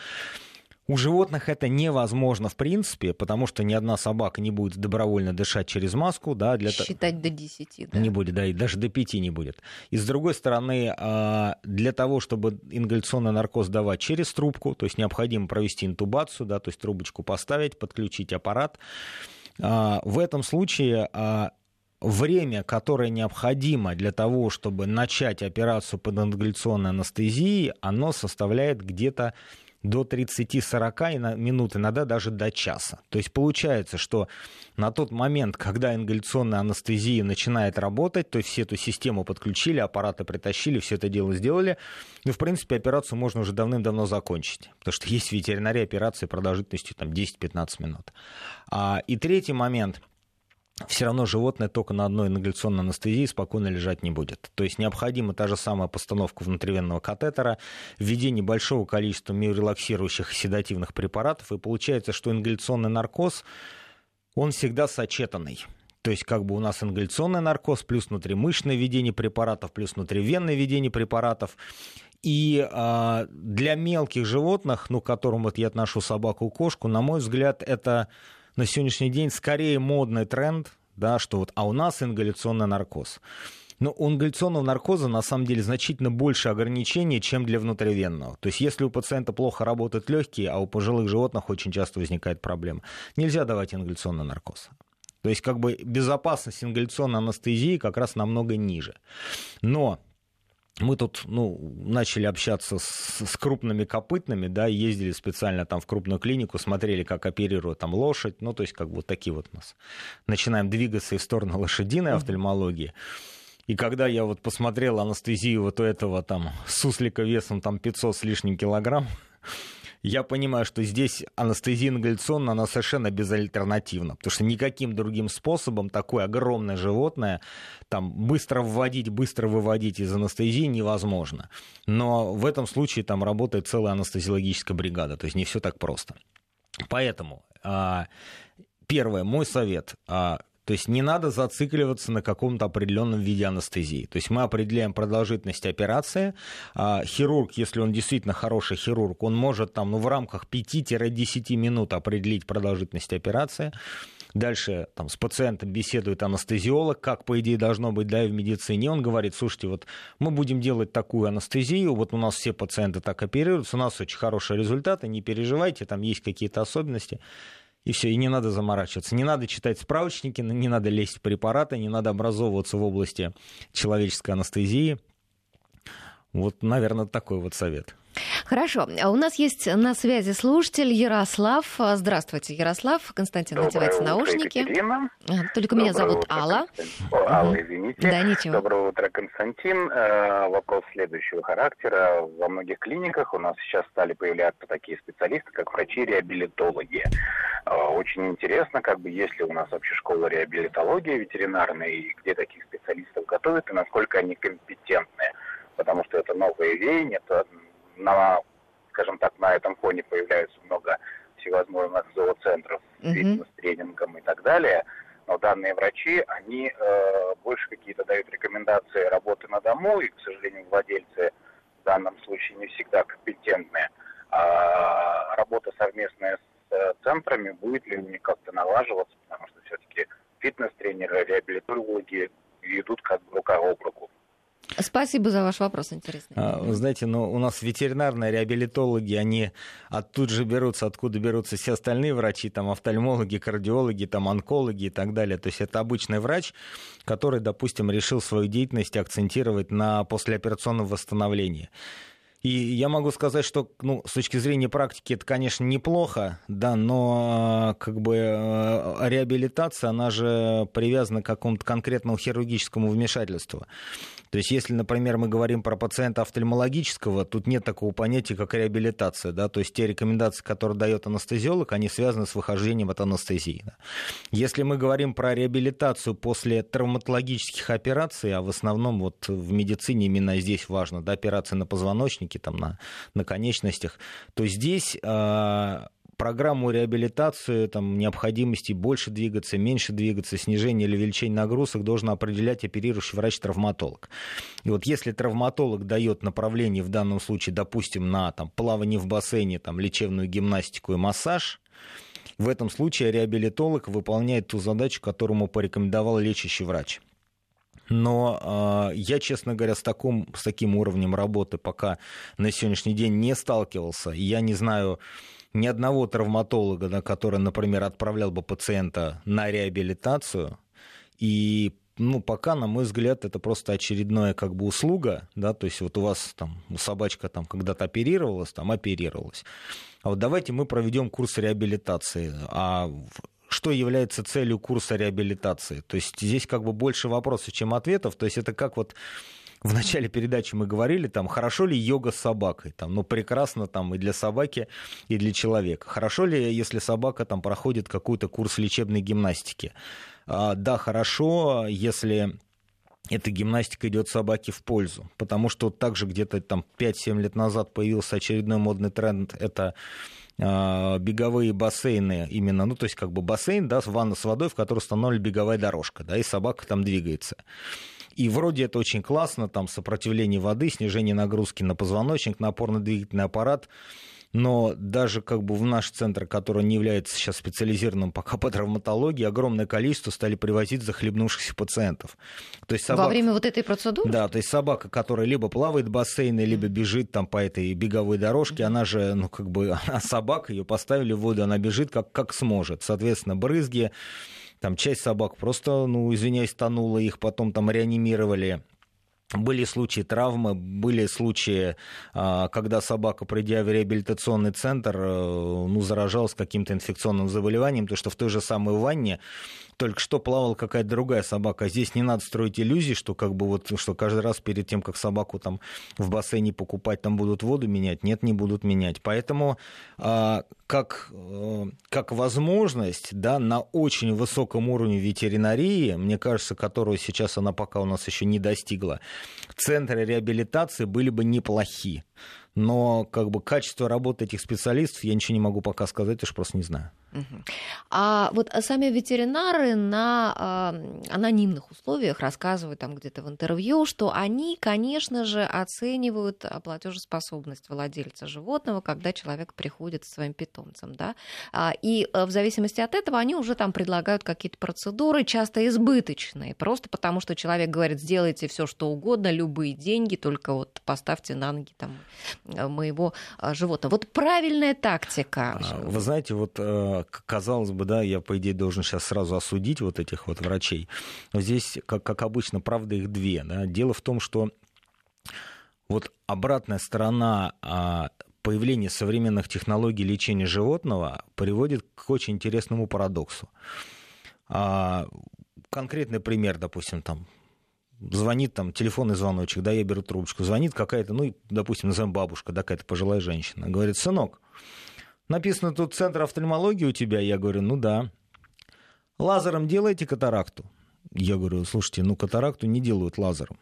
[0.86, 5.66] У животных это невозможно в принципе, потому что ни одна собака не будет добровольно дышать
[5.66, 6.34] через маску.
[6.34, 7.98] Да, для Считать до 10, да?
[7.98, 9.62] Не будет, да, и даже до 5 не будет.
[9.90, 14.98] И с другой стороны, а, для того, чтобы ингаляционный наркоз давать через трубку, то есть
[14.98, 18.78] необходимо провести интубацию, да, то есть трубочку поставить, подключить аппарат.
[19.62, 21.52] А, в этом случае а,
[22.04, 29.34] время, которое необходимо для того, чтобы начать операцию под ингаляционной анестезией, оно составляет где-то
[29.82, 33.00] до 30-40 минут, иногда даже до часа.
[33.10, 34.28] То есть получается, что
[34.78, 40.24] на тот момент, когда ингаляционная анестезия начинает работать, то есть все эту систему подключили, аппараты
[40.24, 41.76] притащили, все это дело сделали,
[42.24, 47.10] ну, в принципе, операцию можно уже давным-давно закончить, потому что есть ветеринария операции продолжительностью там,
[47.10, 48.12] 10-15 минут.
[48.70, 50.00] А, и третий момент–
[50.88, 54.50] все равно животное только на одной ингаляционной анестезии спокойно лежать не будет.
[54.54, 57.58] То есть необходима та же самая постановка внутривенного катетера,
[57.98, 63.44] введение большого количества миорелаксирующих и седативных препаратов, и получается, что ингаляционный наркоз,
[64.34, 65.64] он всегда сочетанный.
[66.02, 70.90] То есть как бы у нас ингаляционный наркоз, плюс внутримышечное введение препаратов, плюс внутривенное введение
[70.90, 71.56] препаратов.
[72.22, 77.00] И э, для мелких животных, ну, к которым вот я отношу собаку и кошку, на
[77.00, 78.08] мой взгляд, это
[78.56, 83.20] на сегодняшний день скорее модный тренд, да, что вот, а у нас ингаляционный наркоз.
[83.80, 88.36] Но у ингаляционного наркоза на самом деле значительно больше ограничений, чем для внутривенного.
[88.38, 92.40] То есть если у пациента плохо работают легкие, а у пожилых животных очень часто возникает
[92.40, 92.82] проблема,
[93.16, 94.70] нельзя давать ингаляционный наркоз.
[95.22, 98.94] То есть как бы безопасность ингаляционной анестезии как раз намного ниже.
[99.60, 99.98] Но
[100.80, 106.18] мы тут ну, начали общаться с, с крупными копытными, да, ездили специально там в крупную
[106.18, 109.56] клинику, смотрели, как оперируют там лошадь, ну, то есть как бы вот такие вот у
[109.56, 109.76] нас.
[110.26, 112.92] Начинаем двигаться в сторону лошадиной офтальмологии.
[113.66, 118.24] И когда я вот посмотрел анестезию вот у этого там суслика весом там 500 с
[118.24, 119.06] лишним килограмм,
[120.04, 126.24] я понимаю, что здесь анестезия ингаляционная, она совершенно безальтернативна, потому что никаким другим способом такое
[126.24, 127.40] огромное животное
[127.88, 131.48] там быстро вводить, быстро выводить из анестезии невозможно.
[131.86, 136.14] Но в этом случае там работает целая анестезиологическая бригада, то есть не все так просто.
[136.90, 138.08] Поэтому а,
[138.86, 144.06] первое, мой совет а, то есть не надо зацикливаться на каком-то определенном виде анестезии.
[144.06, 146.34] То есть мы определяем продолжительность операции.
[146.74, 151.92] А хирург, если он действительно хороший хирург, он может там, ну, в рамках 5-10 минут
[151.92, 153.72] определить продолжительность операции.
[154.32, 158.90] Дальше там, с пациентом беседует анестезиолог, как, по идее, должно быть да, и в медицине.
[158.90, 159.86] Он говорит, слушайте, вот
[160.18, 164.18] мы будем делать такую анестезию, вот у нас все пациенты так оперируются, у нас очень
[164.18, 167.20] хорошие результаты, не переживайте, там есть какие-то особенности
[167.84, 169.14] и все, и не надо заморачиваться.
[169.14, 173.32] Не надо читать справочники, не надо лезть в препараты, не надо образовываться в области
[173.72, 174.98] человеческой анестезии.
[176.32, 177.94] Вот, наверное, такой вот совет.
[178.44, 178.86] Хорошо.
[179.02, 181.66] А у нас есть на связи слушатель Ярослав.
[181.78, 183.12] Здравствуйте, Ярослав.
[183.14, 184.58] Константин, Доброе надевайте утро, наушники.
[184.58, 185.10] Екатерина.
[185.54, 186.66] Только Доброе меня зовут утро, Алла.
[186.76, 187.28] Константин.
[187.28, 188.00] Алла, извините.
[188.00, 188.52] Да, ничего.
[188.54, 189.90] Доброе утро, Константин.
[189.90, 192.20] Э, вопрос следующего характера.
[192.38, 197.04] Во многих клиниках у нас сейчас стали появляться такие специалисты, как врачи-реабилитологи.
[197.66, 202.34] Э, очень интересно, как бы, есть ли у нас вообще школа реабилитологии ветеринарной, и где
[202.34, 205.24] таких специалистов готовят, и насколько они компетентны.
[205.76, 207.44] Потому что это новое веяние, это
[207.96, 208.40] на,
[208.90, 210.98] скажем так, на этом фоне появляется много
[211.36, 214.84] всевозможных зооцентров с фитнес-тренингом и так далее.
[215.26, 220.66] Но данные врачи, они э, больше какие-то дают рекомендации работы на дому, и, к сожалению,
[220.68, 221.32] владельцы
[221.80, 223.88] в данном случае не всегда компетентны.
[224.30, 230.06] А работа совместная с э, центрами, будет ли у них как-то налаживаться, потому что все-таки
[230.40, 232.30] фитнес-тренеры, реабилитологи
[232.62, 234.10] идут как рука об руку.
[234.78, 236.36] Спасибо за ваш вопрос, интересный.
[236.36, 239.52] А, знаете, ну, у нас ветеринарные реабилитологи, они
[239.88, 245.14] оттуда же берутся, откуда берутся все остальные врачи, там офтальмологи, кардиологи, там онкологи и так
[245.14, 245.38] далее.
[245.38, 246.52] То есть это обычный врач,
[247.04, 251.70] который, допустим, решил свою деятельность акцентировать на послеоперационном восстановлении.
[252.44, 257.74] И я могу сказать, что ну, с точки зрения практики это, конечно, неплохо, да, но
[257.80, 263.64] как бы э, реабилитация, она же привязана к какому-то конкретному хирургическому вмешательству.
[264.34, 269.30] То есть, если, например, мы говорим про пациента офтальмологического, тут нет такого понятия, как реабилитация.
[269.30, 269.48] Да?
[269.48, 273.62] То есть, те рекомендации, которые дает анестезиолог, они связаны с выхождением от анестезии.
[273.64, 273.76] Да?
[274.32, 280.36] Если мы говорим про реабилитацию после травматологических операций, а в основном вот в медицине именно
[280.40, 282.78] здесь важно, да, операции на позвоночнике, там, на,
[283.14, 283.98] на конечностях,
[284.34, 291.84] то здесь а, программу реабилитации, там, необходимости больше двигаться, меньше двигаться, снижение или увеличение нагрузок
[291.84, 294.08] должен определять оперирующий врач-травматолог.
[294.64, 299.58] И вот если травматолог дает направление в данном случае, допустим, на там, плавание в бассейне,
[299.58, 301.60] там, лечебную гимнастику и массаж,
[302.38, 307.00] в этом случае реабилитолог выполняет ту задачу, которую ему порекомендовал лечащий врач.
[307.88, 311.98] Но э, я, честно говоря, с, таким, с таким уровнем работы пока
[312.38, 314.10] на сегодняшний день не сталкивался.
[314.10, 314.98] Я не знаю,
[315.52, 320.58] ни одного травматолога, который, например, отправлял бы пациента на реабилитацию,
[321.18, 325.80] и ну, пока, на мой взгляд, это просто очередная как бы услуга, да, то есть
[325.80, 329.44] вот у вас там собачка там когда-то оперировалась, там оперировалась.
[330.02, 332.34] А вот давайте мы проведем курс реабилитации.
[332.48, 332.90] А
[333.54, 335.80] что является целью курса реабилитации?
[335.86, 338.16] То есть здесь как бы больше вопросов, чем ответов.
[338.16, 338.94] То есть это как вот
[339.62, 343.94] в начале передачи мы говорили, там, хорошо ли йога с собакой, там, ну, прекрасно там
[343.94, 344.66] и для собаки,
[345.08, 345.88] и для человека.
[345.88, 349.72] Хорошо ли, если собака там проходит какой-то курс лечебной гимнастики?
[350.26, 352.36] А, да, хорошо, если
[353.08, 355.10] эта гимнастика идет собаке в пользу.
[355.16, 359.74] Потому что также где-то там 5-7 лет назад появился очередной модный тренд, это
[360.36, 364.78] беговые бассейны именно, ну, то есть как бы бассейн, да, ванна с водой, в которой
[364.78, 367.36] установлена беговая дорожка, да, и собака там двигается.
[368.16, 373.68] И вроде это очень классно, там сопротивление воды, снижение нагрузки на позвоночник, на опорно-двигательный аппарат.
[374.34, 379.24] Но даже как бы в наш центр, который не является сейчас специализированным пока по травматологии,
[379.24, 382.18] огромное количество стали привозить захлебнувшихся пациентов.
[382.66, 383.04] То есть собака...
[383.04, 384.10] Во время вот этой процедуры?
[384.10, 388.18] Да, то есть собака, которая либо плавает в бассейне, либо бежит там по этой беговой
[388.18, 392.10] дорожке, она же, ну как бы, она собака, ее поставили в воду, она бежит как,
[392.10, 392.82] как сможет.
[392.82, 393.92] Соответственно, брызги,
[394.58, 398.62] там часть собак просто, ну, извиняюсь, тонула, их потом там реанимировали.
[399.32, 401.76] Были случаи травмы, были случаи,
[402.12, 408.10] а, когда собака, придя в реабилитационный центр, э, ну, заражалась каким-то инфекционным заболеванием, то что
[408.10, 409.18] в той же самой ванне
[409.76, 411.68] только что плавала какая-то другая собака.
[411.68, 414.96] Здесь не надо строить иллюзии, что как бы вот, что каждый раз перед тем, как
[414.96, 415.60] собаку там
[415.98, 418.02] в бассейне покупать, там будут воду менять.
[418.04, 419.02] Нет, не будут менять.
[419.02, 419.58] Поэтому
[419.98, 427.38] а, как, э, как возможность да, на очень высоком уровне ветеринарии, мне кажется, которую сейчас
[427.38, 429.00] она пока у нас еще не достигла,
[429.56, 432.04] центры реабилитации были бы неплохи.
[432.54, 436.56] Но как бы качество работы этих специалистов я ничего не могу пока сказать, уж просто
[436.56, 436.92] не знаю.
[437.90, 444.56] А вот сами ветеринары на э, анонимных условиях рассказывают там где-то в интервью, что они,
[444.60, 451.14] конечно же, оценивают платежеспособность владельца животного, когда человек приходит со своим питомцем, да,
[451.52, 456.54] а, и э, в зависимости от этого они уже там предлагают какие-то процедуры, часто избыточные,
[456.54, 461.52] просто потому что человек говорит, сделайте все что угодно, любые деньги, только вот поставьте на
[461.52, 461.98] ноги там
[462.46, 463.92] э, моего э, животного.
[463.92, 465.60] Вот правильная тактика.
[465.62, 466.58] А, вы знаете, вот
[467.10, 470.88] казалось бы, да, я, по идее, должен сейчас сразу осудить вот этих вот врачей.
[471.32, 473.44] Но здесь, как, как обычно, правда их две.
[473.44, 473.66] Да.
[473.66, 474.50] Дело в том, что
[475.88, 478.10] вот обратная сторона а,
[478.42, 483.48] появления современных технологий лечения животного приводит к очень интересному парадоксу.
[484.48, 485.06] А,
[485.70, 487.26] конкретный пример, допустим, там
[488.00, 492.62] звонит там телефонный звоночек, да, я беру трубочку, звонит какая-то, ну, допустим, назовем бабушка, да,
[492.62, 494.40] какая-то пожилая женщина, говорит, сынок,
[495.28, 497.20] Написано тут центр офтальмологии у тебя.
[497.20, 498.10] Я говорю, ну да.
[499.18, 500.64] Лазером делаете катаракту?
[501.12, 503.58] Я говорю, слушайте, ну катаракту не делают лазером.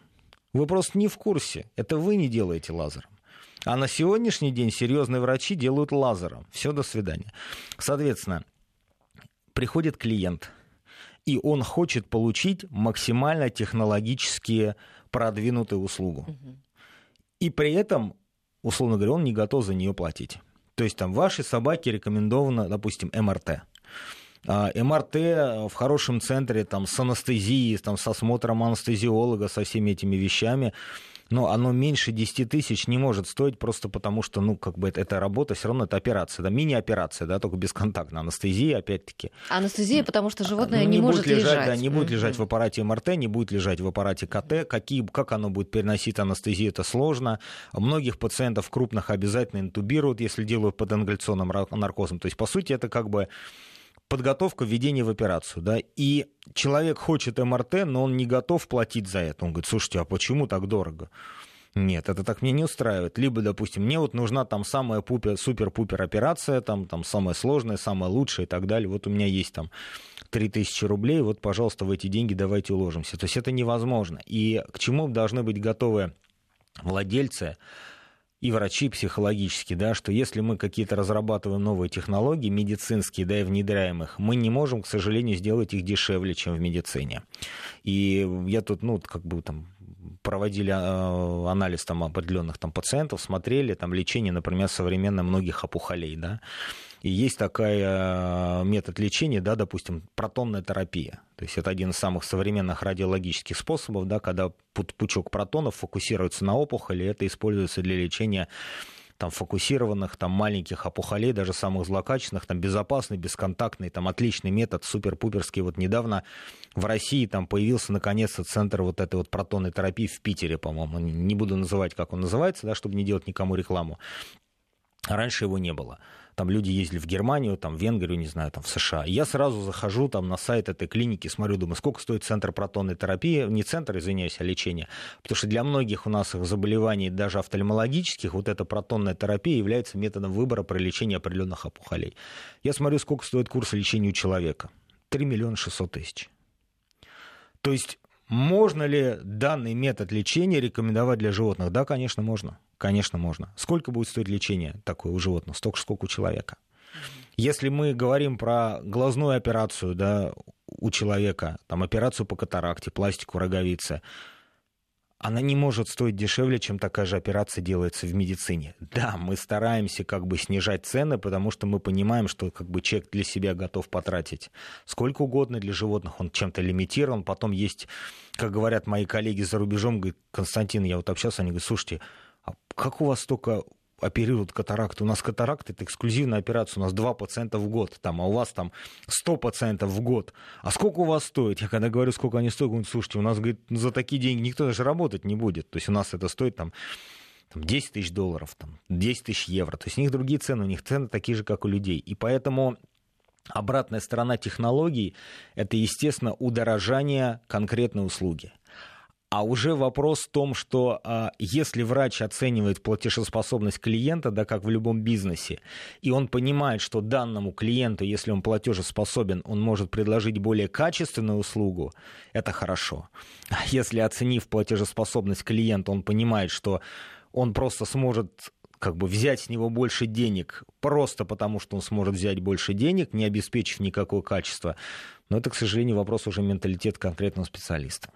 [0.52, 1.70] Вы просто не в курсе.
[1.76, 3.10] Это вы не делаете лазером.
[3.64, 6.46] А на сегодняшний день серьезные врачи делают лазером.
[6.50, 7.32] Все, до свидания.
[7.78, 8.44] Соответственно,
[9.52, 10.50] приходит клиент,
[11.26, 14.74] и он хочет получить максимально технологически
[15.10, 16.26] продвинутую услугу.
[17.38, 18.16] И при этом,
[18.62, 20.38] условно говоря, он не готов за нее платить.
[20.74, 23.62] То есть там вашей собаке рекомендовано, допустим, МРТ.
[24.46, 30.16] А, МРТ в хорошем центре там, с анестезией, там, с осмотром анестезиолога, со всеми этими
[30.16, 30.72] вещами
[31.32, 35.00] но оно меньше 10 тысяч не может стоить просто потому, что, ну, как бы это,
[35.00, 39.30] это работа, все равно это операция, да, мини-операция, да, только бесконтактная, анестезия, опять-таки.
[39.48, 41.44] Анестезия, потому что животное ну, не, не может лежать.
[41.44, 41.66] лежать.
[41.66, 45.32] Да, не будет лежать в аппарате МРТ, не будет лежать в аппарате КТ, какие, как
[45.32, 47.38] оно будет переносить анестезию, это сложно.
[47.72, 52.18] Многих пациентов крупных обязательно интубируют, если делают под ингаляционным наркозом.
[52.18, 53.28] То есть, по сути, это как бы
[54.08, 59.20] подготовка введения в операцию, да, и человек хочет МРТ, но он не готов платить за
[59.20, 59.44] это.
[59.44, 61.10] Он говорит, слушайте, а почему так дорого?
[61.74, 63.16] Нет, это так мне не устраивает.
[63.16, 68.10] Либо, допустим, мне вот нужна там самая пупер, супер-пупер операция, там, там самая сложная, самая
[68.10, 68.88] лучшая и так далее.
[68.88, 69.70] Вот у меня есть там
[70.30, 73.16] 3000 рублей, вот, пожалуйста, в эти деньги давайте уложимся.
[73.16, 74.20] То есть это невозможно.
[74.26, 76.12] И к чему должны быть готовы
[76.82, 77.56] владельцы
[78.42, 84.02] и врачи психологически, да, что если мы какие-то разрабатываем новые технологии медицинские, да, и внедряем
[84.02, 87.22] их, мы не можем, к сожалению, сделать их дешевле, чем в медицине.
[87.84, 89.68] И я тут, ну, как бы там
[90.22, 96.40] проводили а, анализ там определенных там пациентов, смотрели там лечение, например, современно многих опухолей, да,
[97.02, 101.20] и есть такая а, метод лечения, да, допустим, протонная терапия.
[101.34, 106.56] То есть это один из самых современных радиологических способов, да, когда пучок протонов фокусируется на
[106.56, 108.46] опухоли, это используется для лечения
[109.18, 115.62] там, фокусированных, там, маленьких опухолей, даже самых злокачественных, там, безопасный, бесконтактный, там, отличный метод, супер-пуперский.
[115.62, 116.22] Вот недавно
[116.76, 121.00] в России там появился, наконец-то, центр вот этой вот протонной терапии в Питере, по-моему.
[121.00, 123.98] Не буду называть, как он называется, да, чтобы не делать никому рекламу.
[125.08, 125.98] Раньше его не было
[126.34, 129.04] там люди ездили в Германию, там, в Венгрию, не знаю, там, в США.
[129.04, 132.96] И я сразу захожу там на сайт этой клиники, смотрю, думаю, сколько стоит центр протонной
[132.96, 134.88] терапии, не центр, извиняюсь, а лечение.
[135.22, 140.32] Потому что для многих у нас заболеваний, даже офтальмологических, вот эта протонная терапия является методом
[140.32, 142.16] выбора при лечении определенных опухолей.
[142.62, 144.70] Я смотрю, сколько стоит курс лечения у человека.
[145.10, 146.30] 3 миллиона 600 тысяч.
[147.60, 151.70] То есть можно ли данный метод лечения рекомендовать для животных?
[151.70, 152.58] Да, конечно, можно.
[152.82, 153.52] Конечно, можно.
[153.54, 155.54] Сколько будет стоить лечение такое у животного?
[155.54, 156.56] Столько, сколько у человека.
[157.36, 160.32] Если мы говорим про глазную операцию да,
[160.66, 164.02] у человека, там, операцию по катаракте, пластику роговицы,
[165.20, 168.74] она не может стоить дешевле, чем такая же операция делается в медицине.
[168.80, 173.12] Да, мы стараемся как бы снижать цены, потому что мы понимаем, что как бы человек
[173.12, 174.50] для себя готов потратить
[174.86, 177.22] сколько угодно для животных, он чем-то лимитирован.
[177.22, 177.86] Потом есть,
[178.32, 182.00] как говорят мои коллеги за рубежом, говорит, Константин, я вот общался, они говорят, слушайте,
[182.44, 183.62] а как у вас столько
[184.02, 185.04] оперируют катаракты.
[185.04, 188.32] У нас катаракт это эксклюзивная операция, у нас 2 пациента в год, там, а у
[188.32, 188.72] вас там
[189.06, 190.34] 100 пациентов в год.
[190.60, 191.60] А сколько у вас стоит?
[191.60, 194.66] Я когда говорю, сколько они стоят, говорю, слушайте, у нас говорит, за такие деньги никто
[194.66, 195.70] даже работать не будет.
[195.70, 196.72] То есть у нас это стоит там,
[197.52, 199.76] там 10 тысяч долларов, там, 10 тысяч евро.
[199.76, 201.98] То есть у них другие цены, у них цены такие же, как у людей.
[201.98, 202.76] И поэтому
[203.48, 205.14] обратная сторона технологий–
[205.54, 208.52] это, естественно, удорожание конкретной услуги.
[209.32, 214.68] А уже вопрос в том, что а, если врач оценивает платежеспособность клиента, да, как в
[214.68, 215.60] любом бизнесе,
[216.02, 221.94] и он понимает, что данному клиенту, если он платежеспособен, он может предложить более качественную услугу,
[222.34, 223.08] это хорошо.
[223.48, 226.82] А если оценив платежеспособность клиента, он понимает, что
[227.32, 232.16] он просто сможет как бы взять с него больше денег просто потому, что он сможет
[232.16, 234.76] взять больше денег, не обеспечив никакое качество.
[235.30, 238.10] Но это, к сожалению, вопрос уже менталитета конкретного специалиста.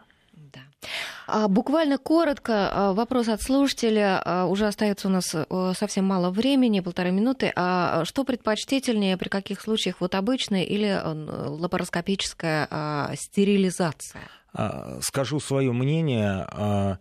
[1.27, 4.23] А, буквально коротко, а, вопрос от слушателя.
[4.25, 7.53] А, уже остается у нас э, совсем мало времени, полторы минуты.
[7.57, 14.23] А что предпочтительнее, при каких случаях, вот обычная или э, лапароскопическая стерилизация?
[15.03, 16.99] Скажу свое мнение.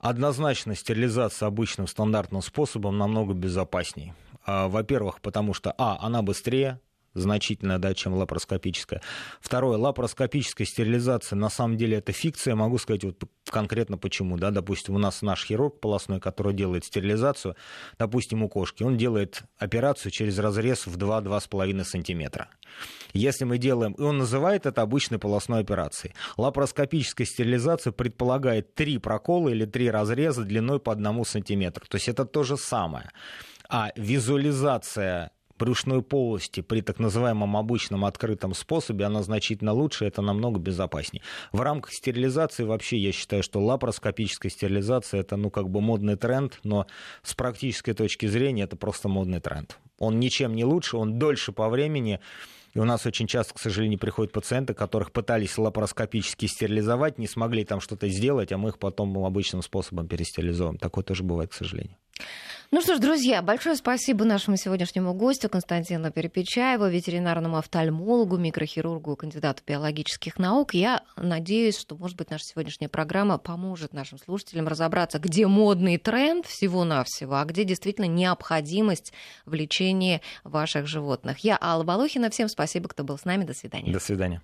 [0.00, 4.14] Однозначно стерилизация обычным стандартным способом намного безопаснее.
[4.46, 6.80] Во-первых, потому что, а, она быстрее,
[7.16, 9.02] значительно, да, чем лапароскопическая.
[9.40, 14.94] Второе, лапароскопическая стерилизация, на самом деле, это фикция, могу сказать вот конкретно почему, да, допустим,
[14.94, 17.56] у нас наш хирург полостной, который делает стерилизацию,
[17.98, 22.48] допустим, у кошки, он делает операцию через разрез в 2-2,5 сантиметра.
[23.12, 26.14] Если мы делаем, и он называет это обычной полостной операцией.
[26.36, 31.86] Лапароскопическая стерилизация предполагает три прокола или три разреза длиной по одному сантиметру.
[31.88, 33.10] То есть это то же самое.
[33.68, 40.58] А визуализация брюшной полости при так называемом обычном открытом способе, она значительно лучше, это намного
[40.58, 41.22] безопаснее.
[41.52, 46.58] В рамках стерилизации вообще я считаю, что лапароскопическая стерилизация это ну как бы модный тренд,
[46.64, 46.86] но
[47.22, 49.78] с практической точки зрения это просто модный тренд.
[49.98, 52.20] Он ничем не лучше, он дольше по времени,
[52.74, 57.64] и у нас очень часто, к сожалению, приходят пациенты, которых пытались лапароскопически стерилизовать, не смогли
[57.64, 60.76] там что-то сделать, а мы их потом обычным способом перестерилизуем.
[60.76, 61.96] Такое тоже бывает, к сожалению.
[62.72, 69.62] Ну что ж, друзья, большое спасибо нашему сегодняшнему гостю Константину Перепечаеву, ветеринарному офтальмологу, микрохирургу, кандидату
[69.64, 70.74] биологических наук.
[70.74, 76.44] Я надеюсь, что, может быть, наша сегодняшняя программа поможет нашим слушателям разобраться, где модный тренд
[76.44, 79.12] всего-навсего, а где действительно необходимость
[79.44, 81.38] в лечении ваших животных.
[81.38, 82.30] Я Алла Волохина.
[82.30, 83.44] Всем спасибо, кто был с нами.
[83.44, 83.92] До свидания.
[83.92, 84.34] До свидания.